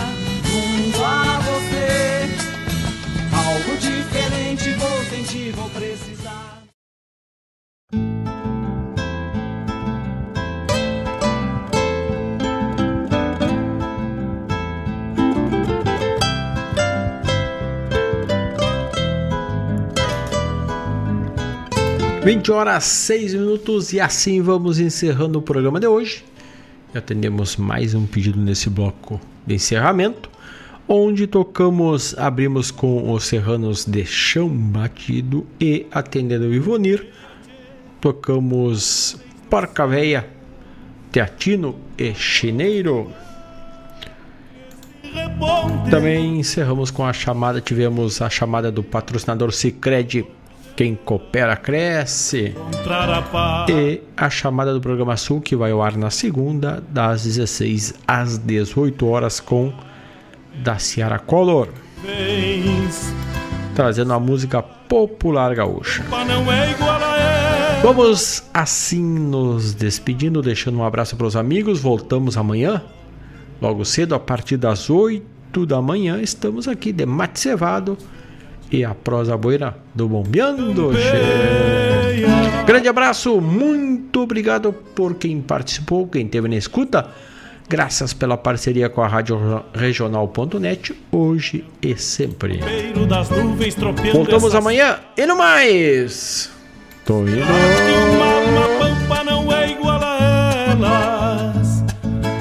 [22.23, 26.23] 20 horas 6 minutos e assim vamos encerrando o programa de hoje.
[26.93, 30.29] Atendemos mais um pedido nesse bloco de encerramento,
[30.87, 37.07] onde tocamos, abrimos com os Serranos de Chão Batido e atendendo o Ivonir,
[37.99, 39.17] tocamos
[39.49, 40.29] Porca Véia,
[41.11, 43.11] Teatino e Chineiro.
[45.89, 50.23] Também encerramos com a chamada, tivemos a chamada do patrocinador Sicredi
[50.81, 52.55] quem coopera cresce.
[53.69, 58.39] E a chamada do programa Sul, que vai ao ar na segunda, das 16 às
[58.39, 59.71] 18 horas, com
[60.55, 61.67] da Ciara Color.
[63.75, 66.03] Trazendo a música popular gaúcha.
[67.83, 71.79] Vamos assim nos despedindo, deixando um abraço para os amigos.
[71.79, 72.81] Voltamos amanhã,
[73.61, 76.19] logo cedo, a partir das 8 da manhã.
[76.19, 77.99] Estamos aqui de mate cevado
[78.71, 80.91] e a prosa boeira do Bombeando.
[80.93, 82.63] Che.
[82.65, 87.07] Grande abraço, muito obrigado por quem participou, quem esteve na escuta.
[87.67, 92.59] Graças pela parceria com a Rádio Regional.net, hoje e sempre.
[94.13, 96.51] Voltamos amanhã e no mais.
[97.05, 97.41] Tô indo.